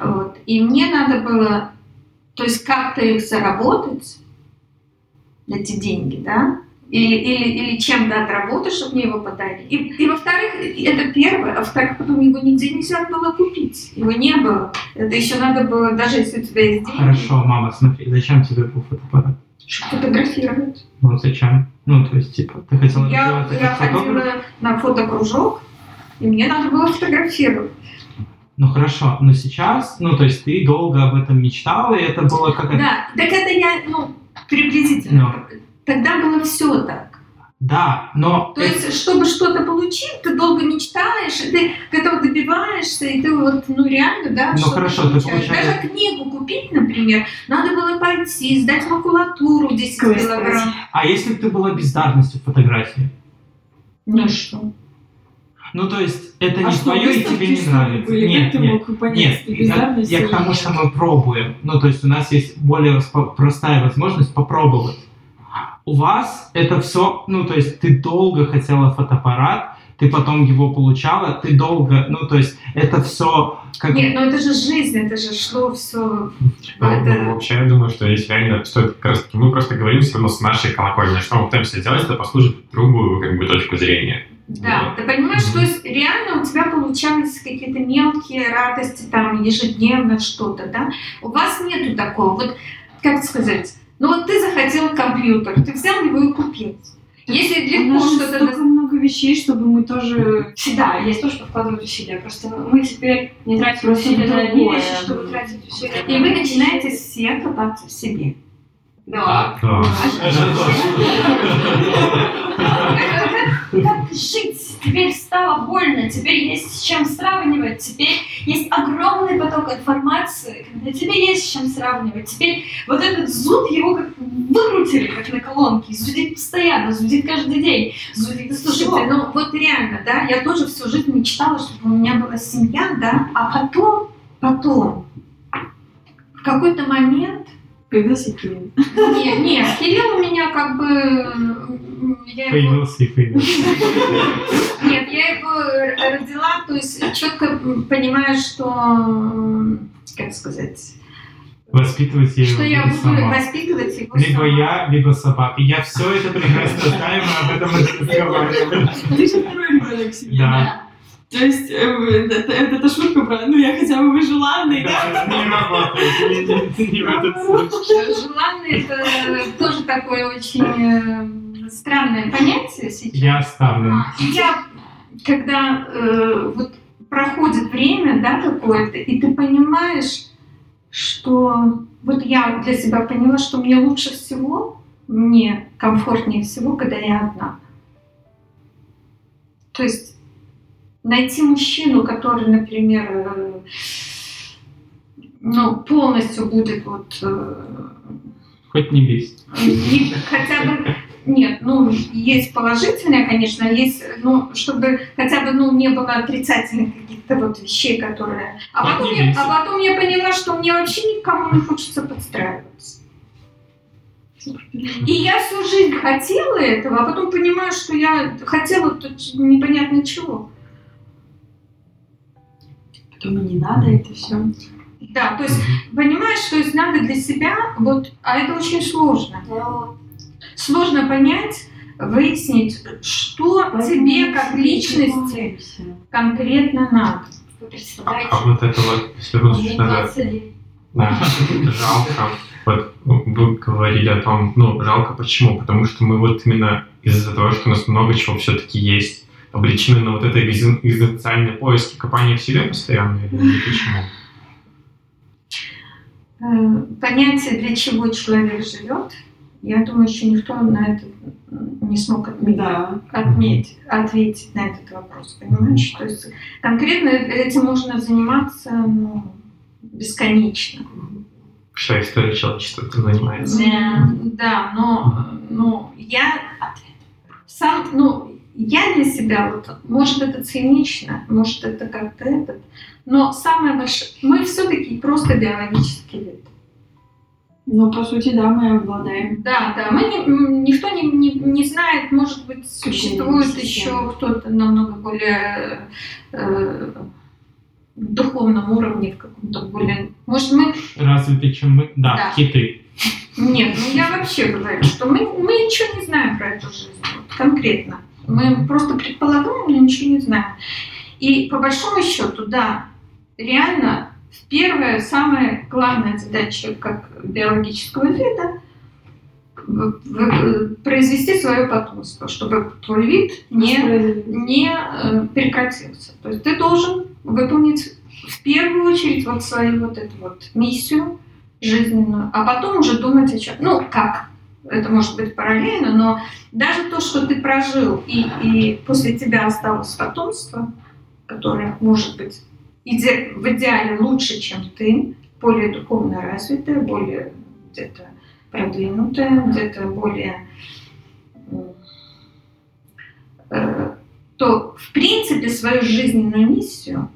вот. 0.00 0.38
И 0.46 0.62
мне 0.62 0.90
надо 0.92 1.20
было, 1.20 1.72
то 2.38 2.44
есть 2.44 2.64
как-то 2.64 3.04
их 3.04 3.20
заработать, 3.20 4.18
эти 5.48 5.78
деньги, 5.78 6.22
да, 6.24 6.60
или, 6.88 7.16
или, 7.16 7.48
или 7.48 7.78
чем-то 7.78 8.24
отработать, 8.24 8.72
чтобы 8.72 8.94
мне 8.94 9.04
его 9.06 9.20
подарили. 9.20 9.66
И, 9.68 9.76
и 9.76 10.08
во-вторых, 10.08 10.54
это 10.54 11.12
первое, 11.12 11.54
а 11.54 11.58
во-вторых, 11.58 11.98
потом 11.98 12.20
его 12.20 12.38
нигде 12.38 12.70
нельзя 12.70 13.06
было 13.08 13.32
купить. 13.32 13.92
Его 13.96 14.12
не 14.12 14.36
было. 14.36 14.72
Это 14.94 15.16
еще 15.16 15.38
надо 15.38 15.64
было, 15.64 15.92
даже 15.92 16.18
если 16.18 16.40
у 16.40 16.44
тебя 16.44 16.64
есть 16.64 16.86
деньги, 16.86 16.98
Хорошо, 16.98 17.44
мама, 17.44 17.72
смотри, 17.72 18.08
зачем 18.08 18.44
тебе 18.44 18.64
был 18.64 18.82
фотоаппарат? 18.82 19.36
чтобы 19.66 20.00
фотографировать. 20.00 20.86
Ну, 21.02 21.18
зачем? 21.18 21.70
Ну, 21.84 22.06
то 22.06 22.16
есть, 22.16 22.34
типа, 22.34 22.64
ты 22.70 22.78
хотела 22.78 23.06
Я, 23.08 23.40
развиваться 23.40 23.60
я 23.60 23.74
ходила 23.74 24.24
на 24.62 24.78
фотокружок, 24.78 25.60
и 26.20 26.26
мне 26.26 26.46
надо 26.46 26.70
было 26.70 26.86
фотографировать. 26.86 27.72
Ну, 28.58 28.66
хорошо, 28.72 29.16
но 29.20 29.32
сейчас, 29.32 30.00
ну, 30.00 30.16
то 30.16 30.24
есть, 30.24 30.44
ты 30.44 30.64
долго 30.66 31.04
об 31.04 31.14
этом 31.14 31.40
мечтала, 31.40 31.94
и 31.94 32.02
это 32.02 32.22
было 32.22 32.50
как... 32.50 32.70
Да, 32.76 33.08
так 33.16 33.26
это 33.28 33.50
я, 33.50 33.82
ну, 33.88 34.16
приблизительно. 34.48 35.46
Тогда 35.86 36.20
было 36.20 36.42
все 36.42 36.82
так. 36.82 37.08
Да, 37.60 38.10
но... 38.14 38.52
То 38.56 38.62
есть, 38.62 38.92
чтобы 39.00 39.24
что-то 39.24 39.64
получить, 39.64 40.22
ты 40.24 40.36
долго 40.36 40.64
мечтаешь, 40.64 41.40
и 41.40 41.50
ты 41.52 41.72
этого 41.96 42.20
добиваешься, 42.20 43.06
и 43.06 43.22
ты 43.22 43.34
вот, 43.36 43.64
ну 43.68 43.84
реально, 43.86 44.30
да, 44.34 44.54
Ну, 44.56 44.62
хорошо, 44.70 45.02
ты 45.04 45.20
получаешь. 45.20 45.46
получается- 45.46 45.72
Даже 45.78 45.88
книгу 45.88 46.30
купить, 46.30 46.72
например, 46.72 47.26
надо 47.48 47.74
было 47.76 47.98
пойти, 47.98 48.60
сдать 48.60 48.88
макулатуру 48.90 49.74
10 49.74 49.98
Квест 50.00 50.26
килограмм. 50.26 50.74
А 50.92 51.06
если 51.06 51.32
бы 51.34 51.38
ты 51.40 51.50
была 51.50 51.70
бездарностью 51.74 52.40
в 52.40 52.44
фотографии? 52.44 53.08
Ну 54.06 54.28
что? 54.28 54.72
Ну, 55.74 55.88
то 55.88 56.00
есть, 56.00 56.34
это 56.40 56.60
А 56.60 56.62
не 56.64 56.70
что, 56.70 56.84
твое 56.84 57.14
и 57.14 57.24
тебе 57.24 57.48
не 57.48 57.66
нравится. 57.66 58.10
были? 58.10 58.26
Нет, 58.28 58.54
нет. 58.54 58.72
мог 58.72 58.98
понять, 58.98 59.46
Нет, 59.48 59.58
я, 59.60 59.96
я 59.98 60.26
к 60.26 60.30
тому, 60.30 60.54
что 60.54 60.70
мы 60.72 60.90
пробуем. 60.90 61.56
Ну, 61.62 61.78
то 61.80 61.88
есть 61.88 62.04
у 62.04 62.08
нас 62.08 62.32
есть 62.32 62.58
более 62.58 63.00
простая 63.36 63.82
возможность 63.84 64.32
попробовать. 64.32 64.98
У 65.84 65.96
вас 65.96 66.50
это 66.54 66.80
все, 66.80 67.24
ну, 67.28 67.44
то 67.44 67.54
есть 67.54 67.80
ты 67.80 67.98
долго 67.98 68.46
хотела 68.46 68.90
фотоаппарат, 68.90 69.78
ты 69.98 70.08
потом 70.08 70.44
его 70.44 70.72
получала, 70.72 71.40
ты 71.42 71.56
долго, 71.56 72.06
ну, 72.08 72.26
то 72.28 72.36
есть 72.36 72.56
это 72.74 73.02
все 73.02 73.58
как... 73.78 73.94
Нет, 73.94 74.14
ну 74.14 74.22
это 74.22 74.38
же 74.38 74.52
жизнь, 74.54 74.96
это 74.98 75.16
же 75.16 75.32
шло 75.34 75.72
все. 75.72 76.30
Ну, 76.78 76.86
Это- 76.86 77.22
ну, 77.22 77.32
вообще, 77.32 77.54
я 77.54 77.64
думаю, 77.64 77.90
что 77.90 78.06
здесь 78.06 78.28
реально 78.28 78.64
стоит 78.64 78.94
как 78.94 79.04
раз 79.12 79.24
таки, 79.24 79.38
мы 79.38 79.50
просто 79.50 79.76
говорим 79.76 80.02
все 80.02 80.14
равно 80.14 80.28
с 80.28 80.40
нашей 80.40 80.72
колокольни, 80.72 81.18
что 81.20 81.36
мы 81.36 81.46
пытаемся 81.46 81.80
сделать, 81.80 82.04
это 82.04 82.14
послужит 82.14 82.70
другую 82.70 83.20
как 83.20 83.38
бы 83.38 83.46
точку 83.46 83.76
зрения. 83.76 84.26
Да, 84.48 84.94
ты 84.96 85.02
понимаешь, 85.02 85.44
то 85.52 85.60
есть 85.60 85.84
реально 85.84 86.40
у 86.40 86.44
тебя 86.44 86.64
получались 86.64 87.38
какие-то 87.38 87.80
мелкие 87.80 88.48
радости, 88.48 89.04
там, 89.10 89.42
ежедневно 89.42 90.18
что-то, 90.18 90.66
да? 90.66 90.90
У 91.20 91.28
вас 91.28 91.60
нету 91.60 91.94
такого, 91.94 92.34
вот, 92.34 92.56
как 93.02 93.22
сказать, 93.24 93.74
ну 93.98 94.08
вот 94.08 94.26
ты 94.26 94.40
захотел 94.40 94.94
компьютер, 94.94 95.62
ты 95.62 95.72
взял 95.72 96.02
его 96.02 96.18
и 96.22 96.32
купил. 96.32 96.78
Если 97.26 97.60
У 97.60 97.92
легко 97.92 97.98
что-то... 98.06 98.36
столько 98.36 98.62
много 98.62 98.96
вещей, 98.96 99.36
чтобы 99.36 99.66
мы 99.66 99.82
тоже... 99.82 100.54
Всегда 100.56 100.96
есть 101.00 101.20
то, 101.20 101.28
что 101.28 101.44
вкладывают 101.44 101.82
усилия. 101.82 102.16
Просто 102.16 102.48
мы 102.48 102.82
теперь 102.82 103.34
не 103.44 103.58
тратим 103.58 103.92
усилия 103.92 104.26
на 104.28 104.40
одни 104.40 104.62
другое. 104.62 104.78
вещи, 104.78 104.94
чтобы 105.02 105.28
тратить 105.28 105.68
усилия 105.68 106.04
И 106.08 106.18
вы 106.18 106.30
начинаете 106.30 106.88
все 106.88 107.36
копаться 107.36 107.86
в 107.86 107.92
себе. 107.92 108.34
Да. 109.04 109.58
Да. 109.60 109.82
Как 113.70 114.12
жить? 114.12 114.78
Теперь 114.82 115.12
стало 115.12 115.66
больно, 115.66 116.08
теперь 116.08 116.44
есть 116.44 116.78
с 116.78 116.82
чем 116.82 117.04
сравнивать, 117.04 117.80
теперь 117.80 118.20
есть 118.46 118.68
огромный 118.70 119.38
поток 119.38 119.72
информации, 119.72 120.66
когда 120.72 120.92
тебе 120.92 121.26
есть 121.26 121.44
с 121.44 121.52
чем 121.52 121.68
сравнивать. 121.68 122.30
Теперь 122.30 122.64
вот 122.86 123.02
этот 123.02 123.28
зуд, 123.28 123.70
его 123.70 123.96
как 123.96 124.10
выкрутили, 124.16 125.08
как 125.08 125.32
на 125.32 125.40
колонке, 125.40 125.92
зудит 125.94 126.34
постоянно, 126.34 126.92
зудит 126.92 127.26
каждый 127.26 127.62
день, 127.62 127.94
зудит 128.14 128.58
Слушайте, 128.58 129.06
ну 129.06 129.32
вот 129.32 129.52
реально, 129.52 130.00
да, 130.04 130.22
я 130.22 130.42
тоже 130.42 130.66
всю 130.66 130.88
жизнь 130.88 131.12
мечтала, 131.12 131.58
чтобы 131.58 131.94
у 131.94 131.98
меня 131.98 132.14
была 132.14 132.36
семья, 132.36 132.96
да, 132.98 133.28
а 133.34 133.66
потом, 133.66 134.10
потом, 134.40 135.08
какой-то 136.48 136.84
момент... 136.84 137.47
Появился 137.90 138.32
Кирилл. 138.34 138.70
Нет, 138.76 139.38
нет, 139.40 139.66
Кирилл 139.78 140.16
у 140.16 140.20
меня 140.20 140.50
как 140.52 140.76
бы... 140.76 141.78
Я 142.26 142.44
его... 142.46 142.50
Появился 142.50 143.04
и 143.04 143.06
появился. 143.08 143.62
Нет, 144.84 145.08
я 145.10 145.38
его 145.38 145.52
родила, 145.96 146.64
то 146.66 146.74
есть 146.74 147.02
четко 147.14 147.58
понимаю, 147.88 148.36
что... 148.36 149.78
Как 150.16 150.32
сказать? 150.34 150.94
Воспитывать 151.70 152.36
я 152.36 152.44
Что 152.46 152.62
его 152.62 152.64
я 152.64 152.82
буду 152.86 152.96
сама. 153.02 153.28
воспитывать 153.28 153.98
его 153.98 154.16
Либо 154.16 154.38
сама. 154.38 154.46
я, 154.46 154.88
либо 154.90 155.12
собака. 155.12 155.60
Я 155.60 155.82
все 155.82 156.14
это 156.14 156.30
прекрасно 156.30 156.88
знаю, 156.90 157.22
мы 157.24 157.50
об 157.50 157.56
этом 157.56 157.74
уже 157.74 157.98
разговаривали. 157.98 158.90
Ты 159.16 159.26
же 159.28 159.40
второй 159.42 159.68
ребенок 159.68 160.10
в 160.10 160.14
семье. 160.14 160.38
Да. 160.38 160.82
То 161.30 161.44
есть, 161.44 161.70
э, 161.70 161.74
это, 161.74 162.52
это, 162.52 162.76
это 162.76 162.88
шутка 162.88 163.24
про, 163.26 163.46
ну 163.46 163.58
я 163.58 163.76
хотя 163.78 164.00
бы 164.02 164.20
желанный, 164.22 164.82
да? 164.82 165.26
Не. 165.28 165.44
Не- 166.92 167.02
в 167.02 167.08
этот 167.08 167.44
случай. 167.44 168.14
Желанный 168.22 168.88
это 168.88 169.58
тоже 169.58 169.82
такое 169.82 170.26
очень 170.26 171.66
э, 171.66 171.68
странное 171.70 172.30
понятие 172.30 172.90
сейчас. 172.90 173.14
Я 173.14 173.38
оставлен. 173.38 174.02
И 174.20 174.24
Я, 174.32 174.64
когда 175.26 175.86
э, 175.92 176.52
вот 176.54 176.74
проходит 177.10 177.72
время, 177.72 178.22
да, 178.22 178.40
какое-то, 178.40 178.96
и 178.96 179.20
ты 179.20 179.34
понимаешь, 179.34 180.28
что 180.90 181.84
вот 182.02 182.24
я 182.24 182.62
для 182.64 182.74
себя 182.74 183.00
поняла, 183.00 183.36
что 183.36 183.58
мне 183.58 183.76
лучше 183.76 184.10
всего, 184.10 184.80
мне 185.08 185.68
комфортнее 185.76 186.42
всего, 186.42 186.74
когда 186.76 186.96
я 186.96 187.20
одна. 187.20 187.60
То 189.72 189.82
есть 189.82 190.17
найти 191.08 191.42
мужчину, 191.42 192.04
который, 192.04 192.46
например, 192.46 193.62
ну, 195.40 195.76
полностью 195.76 196.46
будет 196.46 196.84
вот 196.84 197.18
э, 197.22 197.64
Хоть 198.68 198.92
не 198.92 199.00
не- 199.66 200.12
хотя 200.28 200.64
бы 200.64 200.94
нет, 201.26 201.58
ну 201.62 201.90
есть 201.90 202.54
положительное, 202.54 203.26
конечно, 203.26 203.64
есть, 203.64 204.02
ну 204.22 204.54
чтобы 204.54 205.00
хотя 205.16 205.40
бы 205.42 205.52
ну 205.52 205.72
не 205.72 205.88
было 205.88 206.12
отрицательных 206.12 206.94
каких-то 206.94 207.36
вот 207.36 207.62
вещей, 207.62 207.98
которые. 208.00 208.60
А 208.72 208.86
потом, 208.86 209.14
я, 209.14 209.34
а 209.36 209.58
потом 209.58 209.80
я 209.80 209.94
поняла, 209.94 210.32
что 210.32 210.58
мне 210.58 210.72
вообще 210.72 211.02
никому 211.02 211.54
не 211.54 211.60
хочется 211.60 212.02
подстраиваться. 212.02 213.00
И 215.06 215.12
я 215.12 215.38
всю 215.40 215.62
жизнь 215.68 215.96
хотела 215.96 216.58
этого, 216.58 216.98
а 216.98 217.04
потом 217.04 217.30
понимаю, 217.30 217.72
что 217.72 217.94
я 217.94 218.36
хотела 218.46 218.90
тут 218.90 219.18
непонятно 219.34 220.04
чего. 220.04 220.50
Потом 223.20 223.38
и 223.38 223.52
не 223.54 223.58
надо 223.58 223.90
это 223.90 224.14
все. 224.14 224.36
Да, 225.00 225.36
то 225.36 225.44
есть 225.44 225.60
понимаешь, 225.94 226.48
то 226.50 226.56
есть 226.56 226.74
надо 226.74 227.00
для 227.00 227.14
себя 227.14 227.56
вот, 227.78 228.12
а 228.22 228.38
это 228.38 228.54
очень 228.54 228.82
сложно. 228.82 229.42
Сложно 230.54 231.06
понять, 231.08 231.68
выяснить, 231.98 232.82
что 233.02 233.70
тебе 233.80 234.32
как 234.32 234.54
личности 234.54 235.58
конкретно 236.10 236.88
надо. 236.90 237.20
Вы 237.60 237.66
А, 237.66 237.70
представляете? 237.70 238.28
а 238.30 238.40
вот 238.46 238.62
это 238.62 238.80
вот, 238.82 239.14
если 239.16 239.38
вы 239.38 239.48
надо 239.76 240.02
20 240.02 240.32
лет. 240.32 240.42
Да, 240.94 241.18
жалко. 241.64 242.30
Вот 242.66 242.94
вы 243.04 243.54
говорили 243.56 244.08
о 244.10 244.22
том, 244.22 244.52
ну, 244.56 244.82
жалко 244.82 245.14
почему? 245.14 245.58
Потому 245.58 245.84
что 245.86 246.04
мы 246.04 246.18
вот 246.18 246.42
именно 246.44 246.86
из-за 247.02 247.34
того, 247.34 247.52
что 247.52 247.68
у 247.68 247.70
нас 247.70 247.88
много 247.88 248.14
чего 248.14 248.36
все-таки 248.38 248.78
есть, 248.78 249.27
обречены 249.58 250.00
на 250.00 250.12
вот 250.12 250.24
это 250.24 250.38
экзи- 250.38 250.80
экзистенциальные 250.82 251.52
поиски, 251.52 251.96
копание 251.98 252.36
в 252.36 252.42
себе 252.42 252.62
постоянно, 252.62 253.18
или 253.24 253.36
почему? 253.36 254.02
Э, 256.40 256.84
Понятие, 257.00 257.60
для 257.60 257.74
чего 257.74 258.08
человек 258.08 258.64
живет, 258.64 259.12
я 259.62 259.84
думаю, 259.84 260.08
еще 260.08 260.30
никто 260.30 260.54
на 260.54 260.94
это 260.94 261.04
не 261.50 261.96
смог 261.96 262.28
отметить. 262.28 262.56
Да. 262.58 263.00
отметить, 263.10 263.78
ответить 263.88 264.54
на 264.54 264.66
этот 264.68 264.90
вопрос, 264.90 265.38
понимаешь? 265.40 265.90
То 265.98 266.04
есть 266.04 266.28
конкретно 266.60 267.08
этим 267.08 267.64
можно 267.64 267.98
заниматься 268.00 268.70
ну, 268.70 269.34
бесконечно. 269.82 270.86
Вся 271.74 272.00
история 272.00 272.34
человечества 272.34 272.86
этим 272.86 273.02
занимается. 273.02 273.58
Да, 273.58 274.12
да, 274.22 274.72
но, 274.74 275.40
но 275.50 275.94
я 275.96 276.40
сам, 277.46 277.88
ну, 277.92 278.27
я 278.58 278.94
для 278.94 279.04
себя, 279.04 279.52
вот, 279.54 279.68
может, 279.88 280.20
это 280.20 280.42
цинично, 280.42 281.24
может, 281.28 281.64
это 281.64 281.86
как-то 281.86 282.24
этот, 282.24 282.60
но 283.06 283.32
самое 283.32 283.76
большое, 283.76 284.10
мы 284.22 284.44
все-таки 284.44 284.98
просто 284.98 285.36
биологический 285.36 286.18
вид. 286.18 286.44
Ну, 287.66 287.92
по 287.92 288.02
сути, 288.02 288.30
да, 288.34 288.48
мы 288.48 288.76
обладаем. 288.78 289.42
Да, 289.42 289.74
да, 289.76 289.90
мы 289.90 290.00
не- 290.04 290.70
никто 290.70 290.88
не, 290.88 291.02
не, 291.02 291.32
не 291.34 291.64
знает, 291.64 292.10
может 292.12 292.46
быть, 292.46 292.68
существует 292.68 293.46
система. 293.54 293.62
еще 294.06 294.12
кто-то 294.12 294.48
намного 294.50 294.92
более 294.92 295.86
э, 296.32 296.92
духовном 297.94 298.72
уровне, 298.72 299.12
в 299.12 299.18
каком-то 299.18 299.66
более... 299.66 300.12
Может, 300.26 300.52
мы... 300.52 300.74
Развитый, 300.96 301.52
чем 301.52 301.76
мы? 301.76 301.92
Да, 301.94 302.16
Да. 302.16 302.32
киты. 302.34 302.82
Нет, 303.36 303.76
ну 303.78 303.94
я 303.96 304.10
вообще 304.16 304.46
говорю, 304.46 304.82
что 304.82 305.06
мы, 305.06 305.18
мы 305.20 305.52
ничего 305.52 306.00
не 306.00 306.06
знаем 306.06 306.38
про 306.38 306.54
эту 306.54 306.68
жизнь, 306.70 306.90
вот, 307.02 307.36
конкретно. 307.36 308.00
Мы 308.28 308.66
просто 308.66 308.94
предполагаем, 308.94 309.72
но 309.72 309.76
ничего 309.76 310.10
не 310.10 310.20
знаем. 310.20 310.54
И 311.18 311.48
по 311.48 311.58
большому 311.58 312.02
счету, 312.02 312.46
да, 312.46 312.86
реально 313.36 314.12
первая, 314.48 315.00
самая 315.00 315.66
главная 315.70 316.18
задача 316.18 316.74
как 316.74 317.08
биологического 317.24 318.06
вида 318.06 318.60
произвести 320.84 321.38
свое 321.38 321.66
потомство, 321.66 322.28
чтобы 322.28 322.72
твой 322.84 323.06
вид 323.06 323.32
не 323.50 323.76
не 324.26 324.70
э, 324.70 325.26
прекратился. 325.34 326.12
То 326.22 326.30
есть 326.30 326.42
ты 326.42 326.56
должен 326.56 327.08
выполнить 327.24 327.94
в 328.28 328.42
первую 328.42 328.92
очередь 328.92 329.26
вот 329.26 329.44
свою 329.44 329.86
вот 329.86 329.98
эту 329.98 330.16
вот 330.20 330.42
миссию 330.54 331.18
жизненную, 331.60 332.30
а 332.32 332.44
потом 332.44 332.78
уже 332.78 332.98
думать 332.98 333.32
о 333.34 333.38
чем. 333.38 333.56
Ну, 333.60 333.84
как? 333.90 334.27
Это 334.64 334.88
может 334.88 335.16
быть 335.16 335.34
параллельно, 335.34 335.94
но 335.94 336.20
даже 336.52 336.90
то, 336.90 337.00
что 337.00 337.26
ты 337.26 337.40
прожил, 337.40 338.02
и, 338.06 338.26
и 338.42 338.76
после 338.86 339.18
тебя 339.18 339.46
осталось 339.46 339.94
потомство, 339.94 340.72
которое 341.26 341.76
может 341.80 342.16
быть 342.16 342.42
иде- 342.84 343.34
в 343.34 343.48
идеале 343.48 343.98
лучше, 343.98 344.40
чем 344.40 344.68
ты, 344.70 345.14
более 345.40 345.72
духовно 345.72 346.20
развитое, 346.20 346.80
более 346.80 347.32
где-то 347.70 348.08
продвинутое, 348.50 349.42
где-то 349.42 349.86
более 349.86 350.46
э, 353.50 353.94
то 354.36 354.74
в 354.78 354.92
принципе 354.92 355.48
свою 355.48 355.82
жизненную 355.82 356.48
миссию 356.48 357.10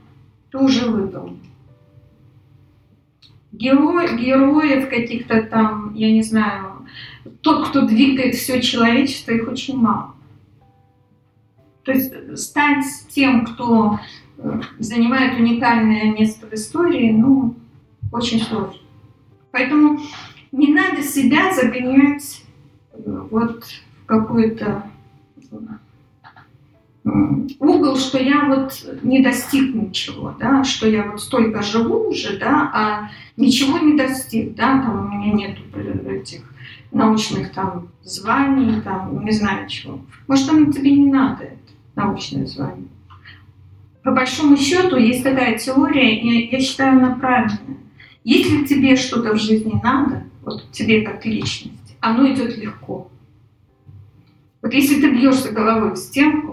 ты 0.51 0.59
уже 0.59 0.91
выполнил. 0.91 1.39
Герой, 3.53 4.17
героев 4.17 4.89
каких-то 4.89 5.43
там, 5.43 5.95
я 5.95 6.11
не 6.11 6.23
знаю, 6.23 6.72
тот, 7.41 7.69
кто 7.69 7.87
двигает 7.87 8.35
все 8.35 8.61
человечество, 8.61 9.33
их 9.33 9.49
очень 9.49 9.77
мало. 9.77 10.15
То 11.85 11.93
есть 11.93 12.39
стать 12.39 12.85
тем, 13.09 13.45
кто 13.45 13.99
э, 14.39 14.61
занимает 14.79 15.39
уникальное 15.39 16.13
место 16.13 16.47
в 16.47 16.53
истории, 16.53 17.11
ну, 17.11 17.57
очень 18.13 18.41
сложно. 18.41 18.81
Поэтому 19.51 20.01
не 20.53 20.73
надо 20.73 21.03
себя 21.03 21.53
загонять 21.53 22.43
э, 22.93 22.99
вот 23.31 23.65
в 23.65 24.07
какую-то 24.07 24.85
угол, 27.59 27.97
что 27.97 28.19
я 28.19 28.45
вот 28.45 28.73
не 29.03 29.23
достиг 29.23 29.75
ничего, 29.75 30.35
да, 30.39 30.65
что 30.65 30.89
я 30.89 31.11
вот 31.11 31.21
столько 31.21 31.63
живу 31.63 32.09
уже, 32.09 32.39
да, 32.39 32.71
а 32.75 33.11
ничего 33.37 33.79
не 33.79 33.97
достиг, 33.97 34.55
да, 34.55 34.83
там 34.83 35.07
у 35.07 35.09
меня 35.09 35.33
нету 35.33 35.63
э, 35.75 36.17
этих 36.17 36.43
научных 36.91 37.53
там 37.53 37.89
званий, 38.03 38.81
там, 38.83 39.25
не 39.25 39.33
знаю 39.33 39.69
чего. 39.69 40.01
Может, 40.29 40.49
там 40.49 40.73
тебе 40.73 40.93
не 40.93 41.11
надо 41.11 41.45
это, 41.45 41.57
научное 41.95 42.47
звание. 42.47 42.89
По 44.03 44.11
большому 44.11 44.57
счету, 44.57 44.97
есть 44.97 45.23
такая 45.23 45.59
теория, 45.59 46.19
и 46.19 46.51
я 46.51 46.61
считаю, 46.61 46.99
она 46.99 47.15
правильная. 47.15 47.79
Если 48.25 48.65
тебе 48.65 48.97
что-то 48.97 49.35
в 49.35 49.41
жизни 49.41 49.81
надо, 49.83 50.25
вот 50.43 50.71
тебе 50.73 51.03
как 51.03 51.25
личности, 51.25 51.97
оно 52.01 52.31
идет 52.33 52.57
легко. 52.57 53.09
Вот 54.61 54.73
если 54.75 55.01
ты 55.01 55.11
бьешься 55.11 55.51
головой 55.53 55.93
в 55.93 55.97
стенку, 55.97 56.52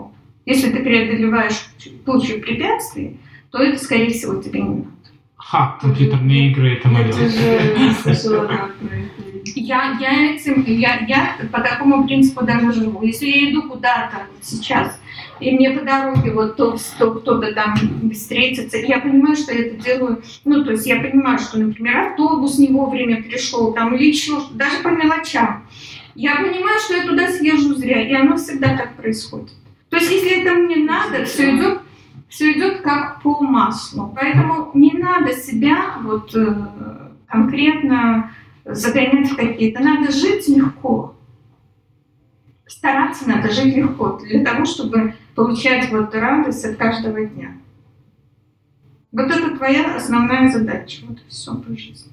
если 0.50 0.72
ты 0.72 0.80
преодолеваешь 0.80 1.70
кучу 2.06 2.42
препятствий, 2.42 3.20
то 3.52 3.60
это, 3.60 3.78
скорее 3.78 4.10
всего, 4.10 4.42
тебе 4.42 4.62
не 4.62 4.70
надо. 4.70 4.90
Ха, 5.36 5.78
компьютерные 5.80 6.50
игры, 6.50 6.74
это 6.74 6.88
мое. 6.88 7.14
Я. 9.56 9.98
Я, 10.00 10.34
этим, 10.34 10.64
я, 10.66 11.06
я 11.08 11.38
по 11.52 11.62
такому 11.62 12.06
принципу 12.06 12.44
даже 12.44 12.74
живу. 12.74 13.04
Если 13.04 13.28
я 13.28 13.52
иду 13.52 13.64
куда-то 13.70 14.24
сейчас, 14.42 15.00
и 15.40 15.52
мне 15.52 15.70
по 15.72 15.86
дороге 15.86 16.32
вот 16.32 16.58
то, 16.58 16.78
то 16.98 17.12
кто-то 17.12 17.54
там 17.54 17.76
встретится, 18.12 18.78
я 18.78 19.00
понимаю, 19.00 19.36
что 19.36 19.54
я 19.54 19.68
это 19.68 19.78
делаю, 19.78 20.22
ну, 20.46 20.64
то 20.66 20.72
есть 20.72 20.88
я 20.88 21.00
понимаю, 21.00 21.40
что, 21.40 21.60
например, 21.60 22.10
автобус 22.10 22.58
не 22.58 22.70
вовремя 22.70 23.24
пришел, 23.24 23.74
там, 23.74 23.96
или 23.96 24.08
еще, 24.08 24.42
даже 24.52 24.80
по 24.84 24.90
мелочам. 24.90 25.68
Я 26.16 26.36
понимаю, 26.38 26.80
что 26.80 26.96
я 26.96 27.06
туда 27.06 27.32
съезжу 27.32 27.76
зря, 27.76 28.02
и 28.02 28.14
оно 28.14 28.36
всегда 28.38 28.76
так 28.76 28.96
происходит. 28.96 29.52
То 29.90 29.98
есть, 29.98 30.12
если 30.12 30.42
это 30.42 30.54
мне 30.54 30.78
надо, 30.78 31.26
все 31.26 31.56
идет, 31.56 31.82
все 32.28 32.54
идет 32.54 32.82
как 32.82 33.22
по 33.22 33.42
маслу. 33.42 34.14
Поэтому 34.16 34.72
не 34.74 34.94
надо 34.94 35.34
себя 35.34 35.98
вот 36.04 36.36
э, 36.36 37.12
конкретно 37.28 38.32
загонять 38.66 39.32
в 39.32 39.36
какие-то. 39.36 39.82
Надо 39.82 40.12
жить 40.12 40.48
легко. 40.48 41.16
Стараться 42.68 43.28
надо 43.28 43.50
жить 43.50 43.76
легко 43.76 44.20
для 44.24 44.46
того, 44.46 44.66
чтобы 44.66 45.16
получать 45.36 45.92
вот 45.92 46.14
радость 46.14 46.64
от 46.66 46.78
каждого 46.78 47.26
дня. 47.26 47.54
Вот 49.12 49.32
это 49.32 49.58
твоя 49.58 49.96
основная 49.96 50.50
задача. 50.50 51.04
Вот 51.08 51.18
и 51.18 51.30
все 51.30 51.56
по 51.56 51.76
жизни. 51.76 52.12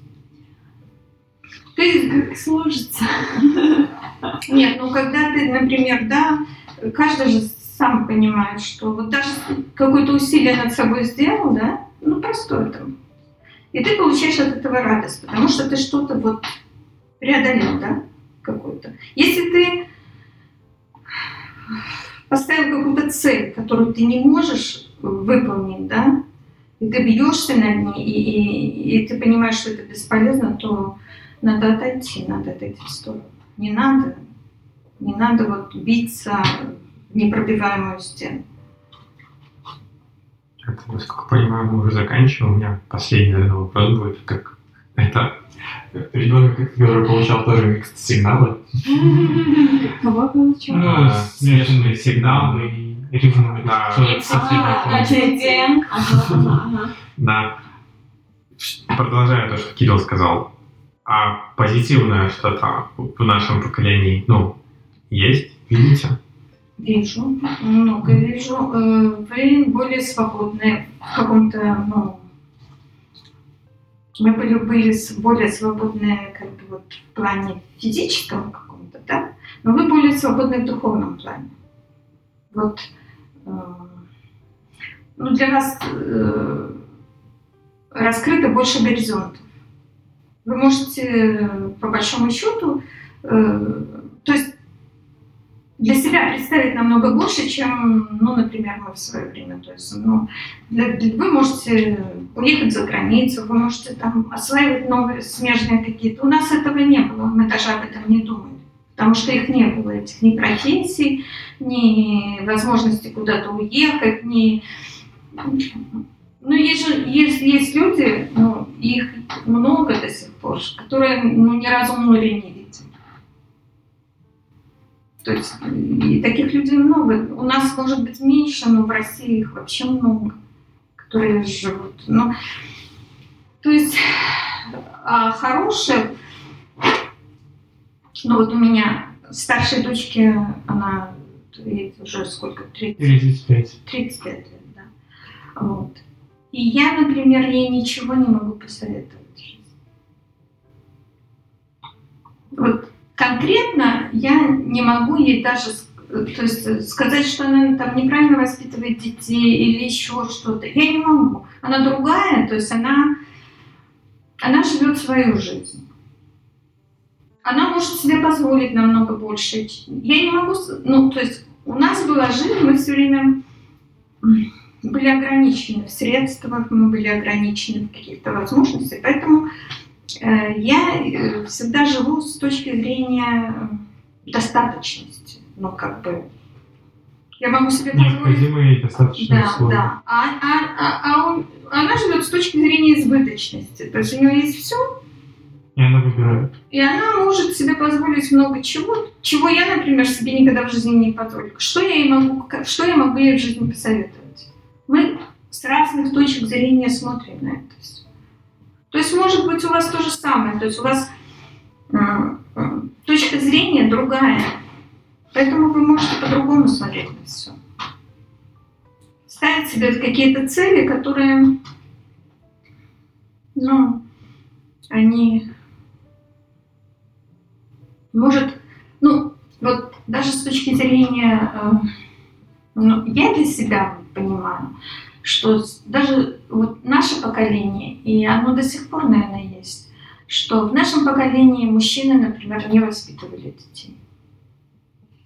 Ты 1.75 2.09
как 2.09 2.37
сложится. 2.37 3.05
Нет, 4.49 4.77
ну 4.81 4.91
когда 4.91 5.31
ты, 5.31 5.53
например, 5.53 6.07
да, 6.09 6.39
каждый 6.95 7.29
же 7.29 7.41
сам 7.77 8.07
понимает, 8.07 8.59
что 8.59 8.91
вот 8.91 9.09
даже 9.09 9.29
какое-то 9.75 10.13
усилие 10.13 10.55
над 10.55 10.73
собой 10.73 11.03
сделал, 11.03 11.53
да, 11.53 11.85
ну 12.01 12.19
простое 12.19 12.71
там, 12.71 12.97
и 13.71 13.83
ты 13.83 13.95
получаешь 13.97 14.39
от 14.39 14.57
этого 14.57 14.81
радость, 14.81 15.21
потому 15.21 15.47
что 15.47 15.69
ты 15.69 15.75
что-то 15.75 16.15
вот 16.15 16.43
преодолел, 17.19 17.79
да, 17.79 18.03
какой-то. 18.41 18.93
Если 19.15 19.51
ты 19.51 19.87
поставил 22.29 22.79
какую-то 22.79 23.11
цель, 23.11 23.51
которую 23.51 23.93
ты 23.93 24.05
не 24.05 24.21
можешь 24.21 24.87
выполнить, 25.01 25.87
да, 25.87 26.23
и 26.79 26.89
ты 26.89 27.03
бьешься 27.03 27.55
над 27.55 27.95
ней, 27.95 28.03
и, 28.03 28.97
и, 28.97 29.03
и 29.03 29.07
ты 29.07 29.19
понимаешь, 29.19 29.55
что 29.55 29.71
это 29.71 29.83
бесполезно, 29.83 30.57
то 30.57 30.97
надо 31.41 31.75
отойти, 31.75 32.25
надо 32.27 32.51
отойти 32.51 32.81
в 32.83 32.89
сторону. 32.89 33.23
Не 33.57 33.71
надо, 33.71 34.15
не 34.99 35.13
надо 35.13 35.45
вот 35.45 35.75
биться 35.75 36.41
непробиваемую 37.17 37.99
стену. 37.99 38.43
Это, 40.65 40.81
насколько 40.91 41.27
понимаю, 41.29 41.65
мы 41.65 41.81
уже 41.81 41.91
заканчиваем. 41.91 42.53
У 42.53 42.57
меня 42.57 42.79
последний, 42.89 43.33
наверное, 43.33 43.55
вопрос 43.55 43.97
будет. 43.97 44.19
Как 44.25 44.57
это 44.95 45.37
ребенок, 46.13 46.57
который 46.57 47.05
получал 47.05 47.43
тоже 47.45 47.65
микс 47.67 47.91
сигналы. 47.95 48.57
Кого 50.01 50.27
получал? 50.29 50.75
Ну, 50.75 51.09
смешанные 51.09 51.95
сигналы 51.95 52.67
и 52.67 53.17
ритмы 53.17 53.63
на 53.63 53.93
Да. 57.17 57.57
Продолжая 58.87 59.49
то, 59.49 59.57
что 59.57 59.73
Кирилл 59.75 59.99
сказал, 59.99 60.51
а 61.05 61.53
позитивное 61.55 62.29
что-то 62.29 62.87
в 62.97 63.23
нашем 63.23 63.61
поколении, 63.61 64.25
ну, 64.27 64.57
есть, 65.09 65.51
видите? 65.69 66.19
Вижу, 66.77 67.39
много 67.61 68.13
вижу. 68.13 68.55
Э, 68.55 69.25
вы 69.27 69.65
более 69.67 69.99
свободны 69.99 70.87
в 70.99 71.15
каком-то, 71.15 71.85
ну, 71.87 72.19
мы 74.19 74.33
были, 74.33 74.59
были 74.59 74.95
более 75.17 75.49
свободны 75.49 76.35
как 76.37 76.49
бы 76.51 76.61
вот 76.69 76.93
в 76.93 77.13
плане 77.15 77.63
физическом 77.79 78.51
каком-то, 78.51 78.99
да, 79.07 79.31
но 79.63 79.73
вы 79.73 79.87
более 79.87 80.15
свободны 80.15 80.61
в 80.61 80.65
духовном 80.65 81.17
плане. 81.17 81.49
Вот, 82.53 82.79
э, 83.47 83.51
ну, 85.17 85.31
для 85.31 85.51
вас 85.51 85.79
э, 85.81 86.71
раскрыто 87.89 88.49
больше 88.49 88.83
горизонтов. 88.83 89.41
Вы 90.45 90.57
можете, 90.57 91.73
по 91.81 91.89
большому 91.89 92.29
счету, 92.29 92.83
себя 93.23 93.96
представить 96.47 96.75
намного 96.75 97.13
больше, 97.13 97.47
чем, 97.47 98.17
ну, 98.21 98.35
например, 98.35 98.81
мы 98.85 98.93
в 98.93 98.97
свое 98.97 99.29
время. 99.29 99.59
То 99.59 99.73
есть, 99.73 99.93
ну, 99.97 100.27
для, 100.69 100.93
для, 100.93 101.15
вы 101.15 101.31
можете 101.31 101.99
уехать 102.35 102.73
за 102.73 102.85
границу, 102.85 103.45
вы 103.45 103.59
можете 103.59 103.93
там 103.93 104.27
осваивать 104.31 104.89
новые 104.89 105.21
смежные 105.21 105.83
какие-то. 105.83 106.25
У 106.25 106.29
нас 106.29 106.51
этого 106.51 106.77
не 106.77 106.99
было, 106.99 107.25
мы 107.25 107.49
даже 107.49 107.69
об 107.69 107.83
этом 107.83 108.09
не 108.09 108.21
думали. 108.21 108.53
Потому 108.95 109.13
что 109.13 109.31
их 109.31 109.49
не 109.49 109.65
было, 109.65 109.91
этих 109.91 110.21
ни 110.21 110.37
профессий, 110.37 111.25
ни 111.59 112.45
возможности 112.45 113.09
куда-то 113.09 113.51
уехать, 113.51 114.23
ни... 114.23 114.63
Ну, 116.39 116.53
есть 116.53 116.87
же 116.87 117.03
есть, 117.07 117.41
есть 117.41 117.75
люди, 117.75 118.29
ну, 118.35 118.69
их 118.79 119.09
много 119.45 119.99
до 119.99 120.09
сих 120.09 120.31
пор, 120.35 120.61
которые 120.77 121.23
ну, 121.23 121.53
не 121.55 121.67
видели 122.19 122.56
то 125.27 125.33
есть 125.33 125.55
и 125.61 126.21
таких 126.21 126.53
людей 126.53 126.77
много. 126.77 127.27
У 127.33 127.43
нас 127.43 127.75
может 127.75 128.01
быть 128.01 128.21
меньше, 128.21 128.69
но 128.69 128.83
в 128.83 128.89
России 128.89 129.39
их 129.39 129.51
вообще 129.51 129.83
много, 129.83 130.33
которые 130.95 131.43
живут. 131.43 132.01
Но, 132.07 132.33
то 133.61 133.69
есть 133.69 133.97
а 135.03 135.31
хорошие, 135.33 136.15
ну 138.23 138.37
вот 138.37 138.53
у 138.53 138.57
меня 138.57 139.07
старшей 139.29 139.83
дочке, 139.83 140.33
она 140.65 141.13
ей 141.57 141.93
уже 141.99 142.25
сколько, 142.25 142.63
30? 142.63 142.97
35. 142.97 143.81
35 143.83 144.33
лет, 144.33 144.47
да. 144.75 145.61
Вот. 145.61 145.97
И 146.53 146.69
я, 146.69 147.01
например, 147.01 147.49
ей 147.49 147.67
ничего 147.67 148.13
не 148.13 148.27
могу 148.27 148.53
посоветовать. 148.53 149.59
Вот 152.51 152.89
конкретно 153.17 154.09
я 154.13 154.47
не 154.47 154.81
могу 154.81 155.17
ей 155.17 155.43
даже 155.43 155.71
то 156.09 156.43
есть 156.43 156.89
сказать, 156.89 157.25
что 157.25 157.45
она 157.45 157.75
там 157.77 157.97
неправильно 157.97 158.37
воспитывает 158.37 158.99
детей 158.99 159.57
или 159.57 159.83
еще 159.83 160.25
что-то. 160.29 160.65
Я 160.65 160.91
не 160.93 160.99
могу. 160.99 161.45
Она 161.61 161.83
другая, 161.83 162.47
то 162.47 162.55
есть 162.55 162.71
она, 162.71 163.17
она 164.39 164.63
живет 164.63 164.97
свою 164.97 165.35
жизнь. 165.35 165.85
Она 167.43 167.71
может 167.71 167.89
себе 167.89 168.21
позволить 168.21 168.73
намного 168.73 169.17
больше. 169.17 169.67
Я 169.87 170.21
не 170.21 170.31
могу, 170.31 170.53
ну, 170.85 171.09
то 171.11 171.19
есть 171.19 171.45
у 171.65 171.73
нас 171.73 172.05
была 172.05 172.31
жизнь, 172.31 172.59
мы 172.61 172.77
все 172.77 172.93
время 172.93 173.41
были 174.81 175.09
ограничены 175.09 175.87
в 175.87 175.89
средствах, 175.89 176.71
мы 176.71 176.89
были 176.89 177.07
ограничены 177.07 177.87
в 177.87 177.91
каких-то 177.91 178.31
возможностях, 178.31 178.99
поэтому 179.03 179.49
Э, 179.49 179.86
я 180.21 181.01
э, 181.03 181.45
всегда 181.45 181.85
живу 181.85 182.21
с 182.21 182.37
точки 182.37 182.69
зрения 182.75 183.69
достаточности. 184.25 185.39
Ну, 185.55 185.71
как 185.71 186.01
бы, 186.01 186.25
я 187.39 187.49
могу 187.49 187.69
себе 187.69 187.91
позволить... 187.91 188.13
Необходимые 188.13 188.81
достаточные 188.81 189.41
да, 189.41 189.49
условия. 189.49 189.75
Да, 189.75 190.01
а, 190.05 190.23
а, 190.41 190.75
а, 190.79 191.01
а 191.03 191.27
он, 191.27 191.45
она 191.71 191.97
живет 191.97 192.25
с 192.25 192.29
точки 192.29 192.57
зрения 192.57 192.99
избыточности. 192.99 193.83
То 193.83 193.99
есть 193.99 194.13
у 194.13 194.23
нее 194.23 194.39
есть 194.39 194.57
все, 194.57 194.75
и 195.77 195.81
она 195.81 196.01
выбирает. 196.01 196.53
И 196.71 196.81
она 196.81 197.23
может 197.23 197.55
себе 197.55 197.75
позволить 197.75 198.31
много 198.31 198.63
чего, 198.63 199.09
чего 199.21 199.47
я, 199.47 199.75
например, 199.75 200.07
себе 200.07 200.39
никогда 200.39 200.67
в 200.67 200.71
жизни 200.71 200.95
не 200.95 201.11
позволю. 201.11 201.53
Что 201.59 201.81
я 201.81 201.93
ей 201.93 202.09
могу, 202.09 202.49
что 202.65 202.85
я 202.85 202.97
могу 202.97 203.19
ей 203.19 203.37
в 203.37 203.41
жизни 203.41 203.69
посоветовать? 203.69 204.51
Мы 204.87 205.19
с 205.51 205.63
разных 205.63 206.13
точек 206.15 206.47
зрения 206.47 206.89
смотрим 206.89 207.37
на 207.41 207.49
это 207.49 207.75
все. 207.79 208.06
То 208.89 208.97
есть, 208.97 209.13
может 209.15 209.45
быть, 209.45 209.63
у 209.65 209.69
вас 209.69 209.89
то 209.89 210.01
же 210.01 210.09
самое, 210.09 210.57
то 210.59 210.65
есть 210.65 210.79
у 210.79 210.83
вас 210.83 211.09
э, 211.91 211.97
э, 212.55 212.81
точка 213.05 213.39
зрения 213.39 213.89
другая, 213.89 214.41
поэтому 215.33 215.73
вы 215.73 215.85
можете 215.85 216.21
по-другому 216.21 216.67
смотреть 216.67 217.09
на 217.09 217.25
все. 217.25 217.51
Ставить 219.27 219.69
себе 219.69 219.93
какие-то 219.93 220.47
цели, 220.47 220.87
которые, 220.87 221.59
ну, 223.55 224.01
они, 224.89 225.51
может, 228.13 228.57
ну, 229.01 229.33
вот 229.59 229.93
даже 230.07 230.31
с 230.31 230.43
точки 230.43 230.73
зрения, 230.75 231.51
э, 231.53 231.71
ну, 232.75 233.05
я 233.05 233.33
для 233.33 233.45
себя 233.45 233.97
понимаю, 234.13 234.75
что 235.27 235.61
даже 235.85 236.39
вот 236.47 236.85
наше 236.85 237.21
поколение, 237.21 237.95
и 237.95 238.25
оно 238.25 238.55
до 238.55 238.63
сих 238.63 238.89
пор, 238.89 239.09
наверное, 239.09 239.43
есть, 239.43 239.91
что 240.25 240.65
в 240.65 240.73
нашем 240.73 241.03
поколении 241.03 241.69
мужчины, 241.69 242.13
например, 242.13 242.69
не 242.69 242.79
воспитывали 242.79 243.53
детей. 243.57 243.97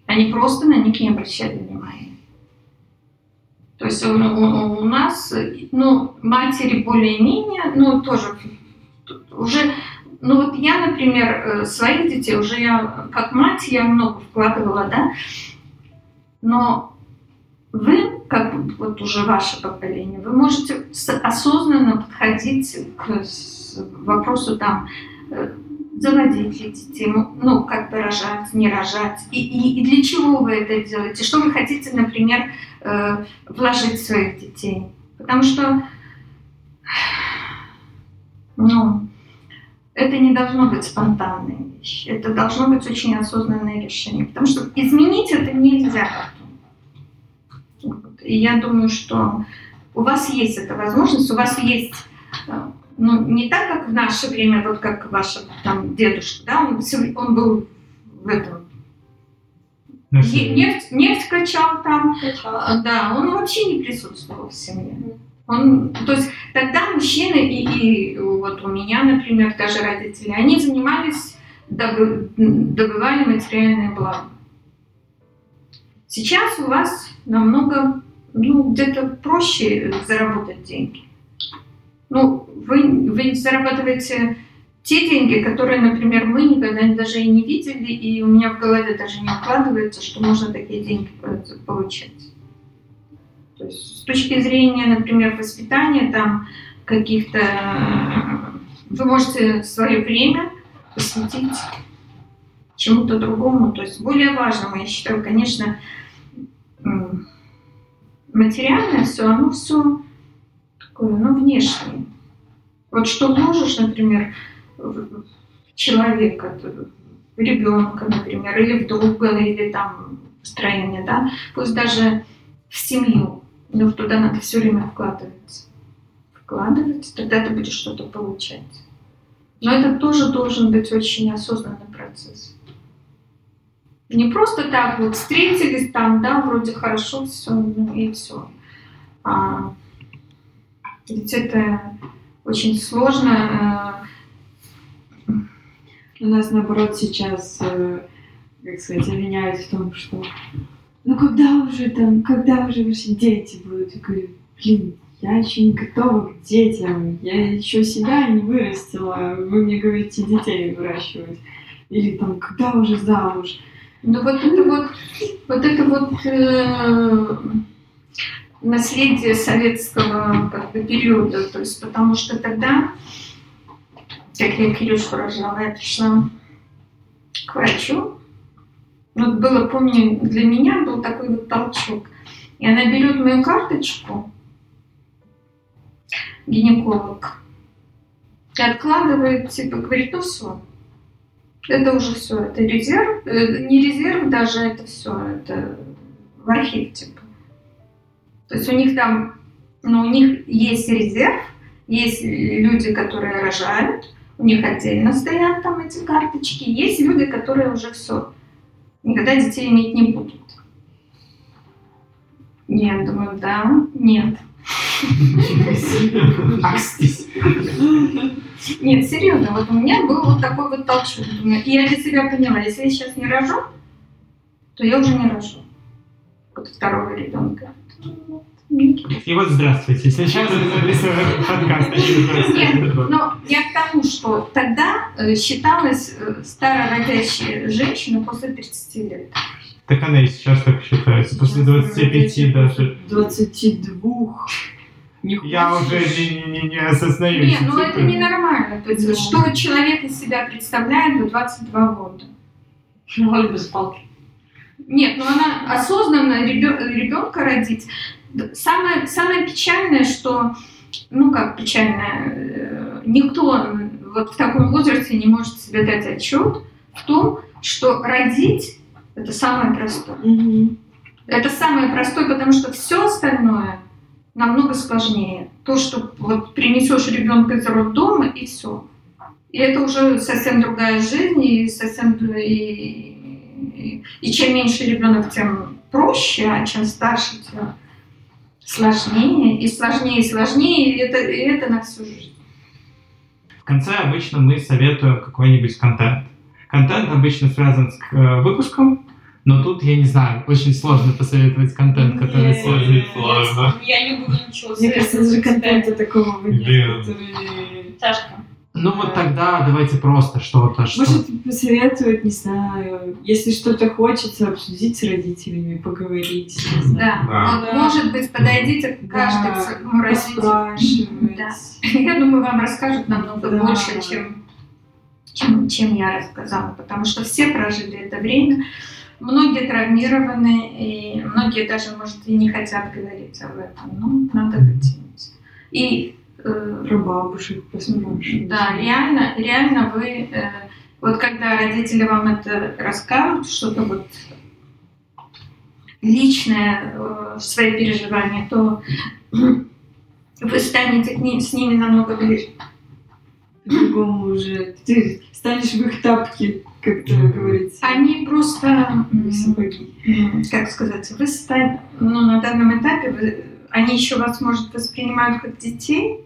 Они 0.07 0.31
просто 0.31 0.65
на 0.65 0.77
них 0.77 0.99
не 0.99 1.09
обращали 1.09 1.59
внимания. 1.59 2.17
То 3.77 3.85
есть 3.85 4.03
у, 4.03 4.09
у, 4.09 4.79
у 4.79 4.83
нас, 4.85 5.31
ну, 5.71 6.15
матери 6.23 6.81
более-менее, 6.81 7.73
ну, 7.75 8.01
тоже 8.01 8.39
уже, 9.29 9.71
ну, 10.19 10.47
вот 10.47 10.55
я, 10.55 10.87
например, 10.87 11.27
э, 11.27 11.65
своих 11.67 12.09
детей 12.09 12.37
уже 12.37 12.59
я, 12.59 13.07
как 13.11 13.33
мать, 13.33 13.67
я 13.67 13.83
много 13.83 14.21
вкладывала, 14.21 14.85
да, 14.85 15.11
но 16.41 16.90
вы, 17.73 18.21
как 18.27 18.53
вот 18.77 19.01
уже 19.01 19.25
ваше 19.25 19.61
поколение, 19.61 20.19
вы 20.19 20.33
можете 20.33 20.85
осознанно 21.23 21.97
подходить 22.01 22.77
к 22.97 23.23
вопросу 24.03 24.57
там 24.57 24.87
э, 25.31 25.53
заводить 25.97 26.59
ли 26.59 26.71
детей, 26.71 27.07
ну, 27.07 27.63
как 27.63 27.91
бы 27.91 28.01
рожать, 28.01 28.53
не 28.53 28.69
рожать, 28.69 29.19
и, 29.31 29.39
и, 29.39 29.79
и 29.79 29.83
для 29.83 30.03
чего 30.03 30.39
вы 30.39 30.55
это 30.55 30.87
делаете, 30.87 31.23
что 31.23 31.39
вы 31.39 31.51
хотите, 31.51 31.91
например, 31.93 32.51
э, 32.81 33.25
вложить 33.47 33.99
в 33.99 34.05
своих 34.05 34.39
детей. 34.39 34.87
Потому 35.17 35.43
что, 35.43 35.83
ну, 38.57 39.07
это 39.93 40.17
не 40.17 40.33
должно 40.33 40.69
быть 40.69 40.83
спонтанная 40.83 41.57
вещь, 41.79 42.07
это 42.07 42.33
должно 42.33 42.67
быть 42.67 42.89
очень 42.89 43.15
осознанное 43.15 43.81
решение, 43.81 44.25
потому 44.25 44.47
что 44.47 44.69
изменить 44.75 45.31
это 45.31 45.53
нельзя. 45.53 46.31
И 48.23 48.37
я 48.37 48.57
думаю, 48.61 48.89
что 48.89 49.45
у 49.93 50.01
вас 50.01 50.29
есть 50.29 50.57
эта 50.57 50.75
возможность, 50.75 51.29
у 51.31 51.35
вас 51.35 51.59
есть 51.59 51.93
э, 52.47 52.71
ну, 52.97 53.21
не 53.25 53.49
так, 53.49 53.67
как 53.67 53.89
в 53.89 53.93
наше 53.93 54.27
время, 54.27 54.67
вот 54.67 54.79
как 54.79 55.11
ваша 55.11 55.39
там 55.63 55.95
дедушка, 55.95 56.45
да, 56.45 56.61
он, 56.61 56.81
он 57.15 57.35
был 57.35 57.67
в 58.23 58.27
этом. 58.27 58.65
Нефть, 60.11 60.91
нефть 60.91 61.29
качал 61.29 61.81
там, 61.83 62.19
качал. 62.19 62.57
А, 62.57 62.81
да, 62.81 63.15
он 63.15 63.31
вообще 63.31 63.73
не 63.73 63.83
присутствовал 63.83 64.49
в 64.49 64.53
семье. 64.53 65.17
Он, 65.47 65.93
то 66.05 66.11
есть 66.13 66.29
тогда 66.53 66.91
мужчины 66.91 67.49
и, 67.49 67.63
и 67.63 68.19
вот 68.19 68.63
у 68.63 68.67
меня, 68.67 69.03
например, 69.03 69.55
даже 69.57 69.81
родители, 69.81 70.31
они 70.31 70.59
занимались, 70.59 71.37
добы, 71.69 72.29
добывали 72.37 73.25
материальные 73.25 73.91
блага. 73.91 74.25
Сейчас 76.07 76.59
у 76.59 76.67
вас 76.67 77.09
намного, 77.25 78.03
ну, 78.33 78.71
где-то 78.71 79.07
проще 79.21 79.93
заработать 80.07 80.63
деньги. 80.63 81.01
Ну, 82.09 82.49
вы, 82.55 83.09
вы 83.11 83.35
зарабатываете 83.35 84.37
те 84.83 85.09
деньги, 85.09 85.43
которые, 85.43 85.79
например, 85.79 86.25
мы 86.25 86.43
никогда 86.43 86.87
даже 86.95 87.21
и 87.21 87.29
не 87.29 87.43
видели, 87.43 87.91
и 87.91 88.21
у 88.21 88.27
меня 88.27 88.53
в 88.53 88.59
голове 88.59 88.97
даже 88.97 89.21
не 89.21 89.29
укладывается, 89.29 90.01
что 90.01 90.23
можно 90.23 90.51
такие 90.51 90.83
деньги 90.83 91.09
получать. 91.65 92.11
То 93.57 93.65
есть 93.65 93.99
с 93.99 94.03
точки 94.03 94.41
зрения, 94.41 94.87
например, 94.87 95.35
воспитания 95.35 96.11
там 96.11 96.47
каких-то... 96.85 97.39
Вы 98.89 99.05
можете 99.05 99.63
свое 99.63 100.03
время 100.03 100.51
посвятить 100.95 101.57
чему-то 102.75 103.19
другому, 103.19 103.71
то 103.71 103.83
есть 103.83 104.01
более 104.01 104.33
важному, 104.33 104.77
я 104.77 104.87
считаю, 104.87 105.23
конечно, 105.23 105.77
материальное 108.33 109.05
все, 109.05 109.27
оно 109.27 109.51
все 109.51 110.01
такое, 110.79 111.15
ну, 111.15 111.39
внешнее. 111.39 112.05
Вот 112.91 113.07
что 113.07 113.35
можешь, 113.35 113.77
например, 113.77 114.33
человека, 115.75 116.57
ребенка, 117.37 118.05
например, 118.09 118.57
или 118.59 118.83
в 118.83 118.87
друга, 118.87 119.37
или 119.37 119.71
там 119.71 120.19
строение, 120.43 121.03
да, 121.05 121.29
пусть 121.55 121.73
даже 121.73 122.25
в 122.69 122.77
семью, 122.77 123.43
но 123.71 123.91
туда 123.91 124.19
надо 124.19 124.39
все 124.39 124.59
время 124.59 124.87
вкладываться. 124.87 125.67
Вкладывать, 126.33 127.13
тогда 127.15 127.45
ты 127.45 127.53
будешь 127.53 127.73
что-то 127.73 128.03
получать. 128.03 128.61
Но 129.61 129.71
это 129.71 129.99
тоже 129.99 130.31
должен 130.31 130.71
быть 130.71 130.91
очень 130.91 131.31
осознанный 131.31 131.85
процесс. 131.95 132.57
Не 134.13 134.29
просто 134.31 134.69
так 134.69 134.99
вот 134.99 135.15
встретились 135.15 135.91
там, 135.91 136.21
да, 136.21 136.41
вроде 136.41 136.73
хорошо 136.73 137.25
все, 137.25 137.51
ну 137.51 137.93
и 137.93 138.11
все. 138.11 138.49
А, 139.23 139.73
ведь 141.07 141.33
это 141.33 141.81
очень 142.43 142.77
сложно. 142.77 144.05
Э, 145.27 145.33
У 146.19 146.25
нас, 146.27 146.51
наоборот, 146.51 146.97
сейчас, 146.97 147.59
э, 147.61 148.01
как 148.63 148.79
сказать, 148.79 149.07
обвиняют 149.07 149.59
в 149.61 149.69
том, 149.69 149.93
что 149.93 150.23
ну 151.03 151.15
когда 151.15 151.63
уже 151.63 151.89
там, 151.89 152.21
когда 152.21 152.67
уже 152.67 152.83
ваши 152.83 153.15
дети 153.15 153.61
будут? 153.63 153.95
Я 153.95 154.01
говорю, 154.01 154.27
блин, 154.57 154.93
я 155.21 155.37
еще 155.37 155.63
не 155.63 155.73
готова 155.73 156.33
к 156.33 156.41
детям, 156.41 157.17
я 157.21 157.53
еще 157.53 157.83
себя 157.83 158.27
не 158.27 158.41
вырастила, 158.41 159.35
вы 159.37 159.63
мне 159.63 159.79
говорите 159.79 160.23
детей 160.23 160.75
выращивать. 160.75 161.39
Или 161.89 162.17
там, 162.17 162.39
когда 162.39 162.73
уже 162.73 162.97
замуж? 162.97 163.59
Ну 164.03 164.23
вот 164.23 164.43
это 164.43 164.63
вот, 164.63 164.91
вот 165.47 165.65
это 165.65 165.83
вот 165.83 166.25
э, 166.25 167.37
наследие 168.61 169.35
советского 169.35 170.49
как 170.49 170.71
бы, 170.71 170.83
периода, 170.83 171.47
то 171.49 171.59
есть 171.59 171.79
потому 171.81 172.15
что 172.15 172.39
тогда, 172.39 172.93
как 174.37 174.53
я 174.57 174.73
Кирюшу 174.73 175.17
рожала, 175.17 175.59
я 175.59 175.71
пришла 175.71 176.29
к 177.45 177.55
врачу, 177.55 178.19
вот 179.13 179.39
было, 179.39 179.67
помню, 179.67 180.19
для 180.21 180.45
меня 180.45 180.83
был 180.83 181.01
такой 181.01 181.29
вот 181.29 181.47
толчок. 181.49 182.07
И 182.59 182.67
она 182.67 182.85
берет 182.85 183.17
мою 183.17 183.43
карточку, 183.43 184.31
гинеколог, 186.47 187.41
и 188.57 188.61
откладывает, 188.61 189.49
типа, 189.49 189.77
говорит, 189.77 190.13
ну 190.13 190.21
все, 190.21 190.61
это 191.69 191.93
уже 191.93 192.15
все, 192.15 192.39
это 192.39 192.61
резерв, 192.61 193.25
э, 193.25 193.65
не 193.65 193.81
резерв 193.81 194.29
даже, 194.29 194.59
это 194.59 194.85
все, 194.85 195.17
это 195.27 195.77
в 196.37 196.49
архив, 196.49 196.93
типа. 196.93 197.21
То 198.47 198.55
есть 198.55 198.69
у 198.69 198.75
них 198.75 198.95
там, 198.95 199.39
ну, 199.83 200.01
у 200.01 200.09
них 200.09 200.47
есть 200.47 200.89
резерв, 200.89 201.41
есть 201.87 202.23
люди, 202.23 202.93
которые 202.93 203.41
рожают, 203.41 204.13
у 204.37 204.45
них 204.45 204.63
отдельно 204.65 205.13
стоят 205.13 205.61
там 205.61 205.79
эти 205.79 206.03
карточки, 206.03 206.69
есть 206.69 206.99
люди, 206.99 207.25
которые 207.25 207.71
уже 207.71 207.91
все, 207.91 208.33
никогда 209.03 209.35
детей 209.35 209.69
иметь 209.69 209.93
не 209.93 210.13
будут. 210.13 210.41
Я 212.67 213.03
думаю, 213.05 213.37
да, 213.37 213.69
нет. 213.93 214.37
Нет, 218.81 219.09
серьезно, 219.09 219.51
вот 219.51 219.69
у 219.69 219.73
меня 219.73 220.05
был 220.05 220.21
вот 220.23 220.41
такой 220.41 220.69
вот 220.69 220.85
толчок. 220.85 221.25
И 221.65 221.71
я 221.71 221.87
для 221.87 221.97
себя 221.97 222.29
поняла, 222.29 222.59
если 222.59 222.83
я 222.83 222.89
сейчас 222.89 223.17
не 223.17 223.25
рожу, 223.25 223.61
то 224.75 224.85
я 224.85 224.99
уже 224.99 225.17
не 225.17 225.29
рожу. 225.29 225.59
Вот 226.55 226.67
второго 226.67 227.15
ребенка. 227.15 227.73
И 228.69 229.33
вот 229.33 229.49
здравствуйте, 229.49 230.09
сейчас 230.09 230.49
записываем 230.49 231.43
подкаст. 231.45 231.89
Нет, 232.53 232.95
но 233.09 233.33
я 233.49 233.63
к 233.63 233.73
тому, 233.73 234.01
что 234.01 234.49
тогда 234.53 235.09
э, 235.17 235.35
считалась 235.35 236.15
э, 236.17 236.41
старородящая 236.41 237.69
женщина 237.69 238.23
после 238.23 238.53
30 238.53 238.95
лет. 238.95 239.33
Так 239.87 240.01
она 240.03 240.23
и 240.23 240.27
сейчас 240.27 240.63
так 240.63 240.81
считается, 240.83 241.37
после 241.37 241.63
25 241.63 242.53
даже. 242.53 242.97
22. 243.09 244.45
Я 245.23 245.75
уже 245.75 245.99
не, 245.99 246.43
не, 246.51 246.61
не 246.69 246.77
осознаю. 246.77 247.45
Нет, 247.45 247.59
ну 247.61 247.77
это 247.77 248.01
ненормально. 248.01 248.81
То 248.81 248.91
есть, 248.91 249.07
ну. 249.07 249.15
что 249.15 249.55
человек 249.55 250.03
из 250.03 250.19
себя 250.19 250.45
представляет 250.45 251.19
до 251.19 251.29
22 251.29 251.87
года? 251.93 252.25
Ну, 253.17 253.49
без 253.49 253.67
палки. 253.67 253.99
Нет, 254.87 255.17
ну 255.17 255.25
она 255.25 255.73
осознанно 255.73 256.43
ребенка 256.43 257.43
родить, 257.43 257.87
Самое, 258.53 259.07
самое 259.07 259.45
печальное, 259.45 260.05
что, 260.05 260.55
ну 261.09 261.31
как 261.31 261.57
печальное, 261.57 262.33
э, 262.33 263.01
никто 263.05 263.75
вот 264.13 264.33
в 264.33 264.37
таком 264.37 264.71
возрасте 264.71 265.17
не 265.17 265.27
может 265.27 265.59
себе 265.59 265.83
дать 265.85 266.07
отчет 266.07 266.63
в 266.93 267.05
том, 267.05 267.41
что 267.61 268.01
родить 268.01 268.79
это 269.15 269.33
самое 269.33 269.75
простое. 269.75 270.15
Mm-hmm. 270.17 270.77
Это 271.27 271.49
самое 271.49 271.91
простое, 271.91 272.27
потому 272.27 272.53
что 272.53 272.71
все 272.71 273.05
остальное 273.05 273.79
намного 274.33 274.73
сложнее. 274.73 275.49
То, 275.63 275.77
что 275.77 276.13
вот 276.17 276.53
принесешь 276.53 277.07
ребенка 277.07 277.55
из 277.55 277.65
роддома 277.65 278.27
и 278.27 278.45
все. 278.45 278.85
И 279.51 279.57
это 279.57 279.81
уже 279.81 280.19
совсем 280.19 280.61
другая 280.61 281.01
жизнь, 281.01 281.43
и 281.43 281.67
совсем 281.67 282.13
и, 282.35 284.03
и, 284.21 284.31
чем 284.31 284.53
меньше 284.53 284.85
ребенок, 284.85 285.29
тем 285.29 285.77
проще, 285.91 286.49
а 286.49 286.65
чем 286.65 286.85
старше, 286.85 287.41
тем 287.51 287.73
сложнее 288.63 289.59
и 289.59 289.67
сложнее 289.67 290.19
и 290.19 290.23
сложнее, 290.23 290.95
и 290.95 290.99
это, 290.99 291.17
и 291.19 291.39
это 291.39 291.69
на 291.69 291.81
всю 291.81 292.05
жизнь. 292.05 292.33
В 293.59 293.63
конце 293.65 293.93
обычно 293.93 294.39
мы 294.39 294.57
советуем 294.59 295.21
какой-нибудь 295.21 295.77
контент. 295.77 296.25
Контент 296.67 297.09
обычно 297.09 297.49
связан 297.49 297.91
с 297.91 297.99
э, 298.11 298.41
выпуском, 298.41 299.05
но 299.43 299.63
тут, 299.63 299.83
я 299.83 299.97
не 299.97 300.05
знаю, 300.05 300.43
очень 300.47 300.73
сложно 300.73 301.13
посоветовать 301.13 301.73
контент, 301.73 302.19
который 302.19 302.53
сложный. 302.55 303.07
Сложно. 303.13 303.75
Я 303.83 304.09
не 304.09 304.17
буду 304.17 304.37
ничего 304.47 304.75
советовать. 304.75 304.79
Мне 304.81 304.91
кажется, 304.91 305.17
даже 305.17 305.41
контента 305.41 305.95
такого 305.95 306.47
нет, 306.47 307.05
который... 307.05 307.95
Тяжко. 307.99 308.33
Ну 308.73 308.93
вот 308.95 309.13
тогда 309.13 309.65
давайте 309.67 309.97
просто 309.97 310.39
что-то. 310.39 310.85
Что... 310.85 311.01
Может 311.01 311.43
посоветовать, 311.43 312.23
не 312.23 312.31
знаю, 312.31 313.17
если 313.23 313.51
что-то 313.51 313.89
хочется, 313.89 314.47
обсудить 314.47 314.97
с 314.97 315.03
родителями, 315.03 315.77
поговорить. 315.77 316.57
Не 316.77 316.81
знаю. 316.83 317.27
Да. 317.27 317.27
Да. 317.27 317.59
Вот, 317.59 317.73
может 317.73 318.11
быть, 318.13 318.31
подойдите 318.31 318.93
к 318.93 319.09
каждому 319.09 319.55
Да, 319.55 319.61
своему 319.61 320.01
родителю. 320.01 321.35
Да. 321.37 321.49
Я 321.83 322.19
думаю, 322.19 322.43
вам 322.43 322.61
расскажут 322.61 323.09
намного 323.09 323.49
Да. 323.49 323.57
больше, 323.57 324.01
чем, 324.01 324.45
чем, 325.33 325.67
чем 325.67 325.95
я 325.95 326.19
рассказала, 326.19 326.73
потому 326.73 327.03
что 327.03 327.25
все 327.25 327.47
прожили 327.47 327.97
это 327.97 328.17
время. 328.17 328.63
Многие 329.21 329.67
травмированы, 329.67 330.71
и 330.79 331.23
многие 331.23 331.67
даже, 331.67 331.95
может, 331.95 332.17
и 332.25 332.35
не 332.35 332.49
хотят 332.49 332.91
говорить 332.91 333.39
об 333.43 333.59
этом. 333.59 333.99
Ну, 333.99 334.29
надо 334.33 334.57
вытянуть. 334.57 335.33
И 335.69 336.15
э, 336.39 336.85
Про 336.87 336.97
бабушек 336.97 337.63
поспрашивать. 337.65 338.47
да, 338.47 338.75
реально, 338.75 339.35
реально 339.37 339.91
вы, 339.93 340.27
э, 340.31 340.51
вот 341.01 341.19
когда 341.19 341.55
родители 341.55 342.01
вам 342.01 342.29
это 342.29 342.75
расскажут, 342.79 343.47
что-то 343.47 343.83
вот 343.83 344.07
личное, 346.01 346.95
э, 346.95 347.37
свои 347.39 347.73
переживания, 347.73 348.47
то 348.49 348.81
вы 349.31 350.59
станете 350.59 351.15
ним, 351.17 351.39
с 351.39 351.53
ними 351.53 351.75
намного 351.75 352.17
ближе. 352.17 352.47
По-другому 353.65 354.33
уже. 354.33 354.75
Ты 354.83 355.21
станешь 355.31 355.73
в 355.73 355.85
их 355.85 356.01
тапки, 356.01 356.63
как 356.81 356.97
это 356.97 357.13
Мгм. 357.15 357.31
говорится. 357.31 357.79
Они 357.85 358.25
просто, 358.25 359.05
как 360.49 360.71
сказать, 360.71 361.11
вы 361.17 361.27
ста- 361.27 361.79
ну, 361.99 362.21
на 362.21 362.41
данном 362.41 362.79
этапе 362.79 363.11
вы- 363.11 363.43
они 363.69 363.95
еще 363.95 364.17
вас, 364.17 364.41
может, 364.41 364.73
воспринимают 364.73 365.41
как 365.41 365.57
детей, 365.57 366.21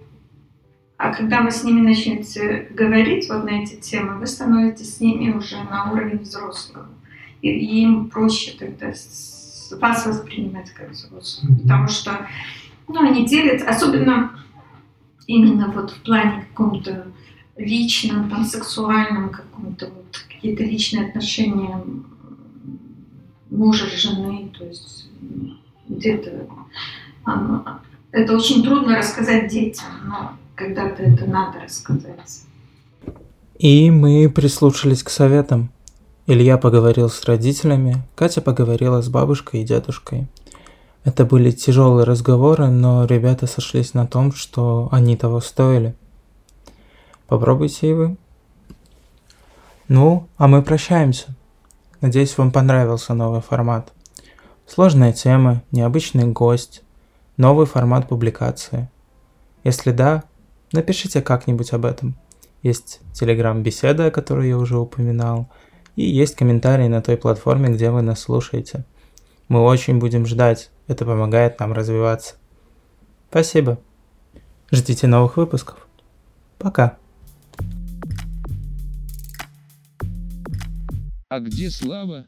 а 0.97 1.13
когда 1.13 1.41
вы 1.41 1.51
с 1.51 1.63
ними 1.63 1.81
начнете 1.81 2.67
говорить 2.71 3.27
вот 3.29 3.43
на 3.43 3.61
эти 3.63 3.75
темы, 3.75 4.17
вы 4.17 4.25
становитесь 4.27 4.95
с 4.95 4.99
ними 5.01 5.33
уже 5.33 5.57
на 5.69 5.91
уровень 5.91 6.19
взрослого. 6.19 6.87
И 7.41 7.49
им 7.83 8.09
проще 8.09 8.53
тогда 8.57 8.87
вас 8.87 10.05
воспринимать 10.05 10.71
как 10.71 10.91
взрослых. 10.91 11.51
Потому 11.61 11.87
что 11.89 12.25
ну, 12.87 13.01
они 13.01 13.25
делятся, 13.25 13.67
особенно 13.67 14.31
именно 15.27 15.67
вот 15.67 15.91
в 15.91 16.01
плане 16.03 16.45
каком-то 16.49 17.07
личном, 17.57 18.29
там, 18.29 18.45
сексуальном 18.45 19.29
каком-то, 19.29 19.87
вот, 19.87 20.17
какие-то 20.27 20.63
личные 20.63 21.07
отношения 21.07 21.83
мужа, 23.49 23.85
жены, 23.95 24.51
то 24.57 24.65
есть 24.65 25.07
где-то 25.87 26.47
оно- 27.23 27.79
это 28.11 28.35
очень 28.35 28.63
трудно 28.63 28.97
рассказать 28.97 29.49
детям, 29.49 29.87
но 30.05 30.33
когда-то 30.55 31.03
это 31.03 31.25
надо 31.25 31.61
рассказать. 31.61 32.41
И 33.57 33.89
мы 33.89 34.29
прислушались 34.29 35.03
к 35.03 35.09
советам. 35.09 35.69
Илья 36.27 36.57
поговорил 36.57 37.09
с 37.09 37.23
родителями, 37.25 38.03
Катя 38.15 38.41
поговорила 38.41 39.01
с 39.01 39.09
бабушкой 39.09 39.61
и 39.61 39.65
дедушкой. 39.65 40.27
Это 41.03 41.23
были 41.23 41.51
тяжелые 41.51 42.05
разговоры, 42.05 42.67
но 42.67 43.05
ребята 43.05 43.45
сошлись 43.45 43.93
на 43.93 44.07
том, 44.07 44.33
что 44.33 44.89
они 44.91 45.15
того 45.15 45.39
стоили. 45.39 45.95
Попробуйте 47.27 47.89
и 47.89 47.93
вы. 47.93 48.17
Ну, 49.87 50.27
а 50.37 50.47
мы 50.47 50.61
прощаемся. 50.61 51.35
Надеюсь, 52.01 52.37
вам 52.37 52.51
понравился 52.51 53.13
новый 53.13 53.41
формат. 53.41 53.91
Сложная 54.67 55.13
тема, 55.13 55.63
необычный 55.71 56.25
гость, 56.25 56.83
новый 57.37 57.65
формат 57.65 58.07
публикации. 58.07 58.89
Если 59.63 59.91
да, 59.91 60.23
напишите 60.71 61.21
как-нибудь 61.21 61.73
об 61.73 61.85
этом. 61.85 62.15
Есть 62.63 62.99
телеграм-беседа, 63.13 64.09
которую 64.09 64.47
я 64.47 64.57
уже 64.57 64.77
упоминал, 64.77 65.47
и 65.95 66.03
есть 66.03 66.35
комментарии 66.35 66.87
на 66.87 67.01
той 67.01 67.15
платформе, 67.17 67.69
где 67.69 67.91
вы 67.91 68.01
нас 68.01 68.21
слушаете. 68.21 68.85
Мы 69.47 69.61
очень 69.61 69.99
будем 69.99 70.25
ждать, 70.25 70.71
это 70.87 71.05
помогает 71.05 71.59
нам 71.59 71.73
развиваться. 71.73 72.35
Спасибо. 73.29 73.77
Ждите 74.71 75.05
новых 75.07 75.37
выпусков. 75.37 75.87
Пока. 76.57 76.97
А 81.27 81.39
где 81.39 81.71
Слава? 81.71 82.27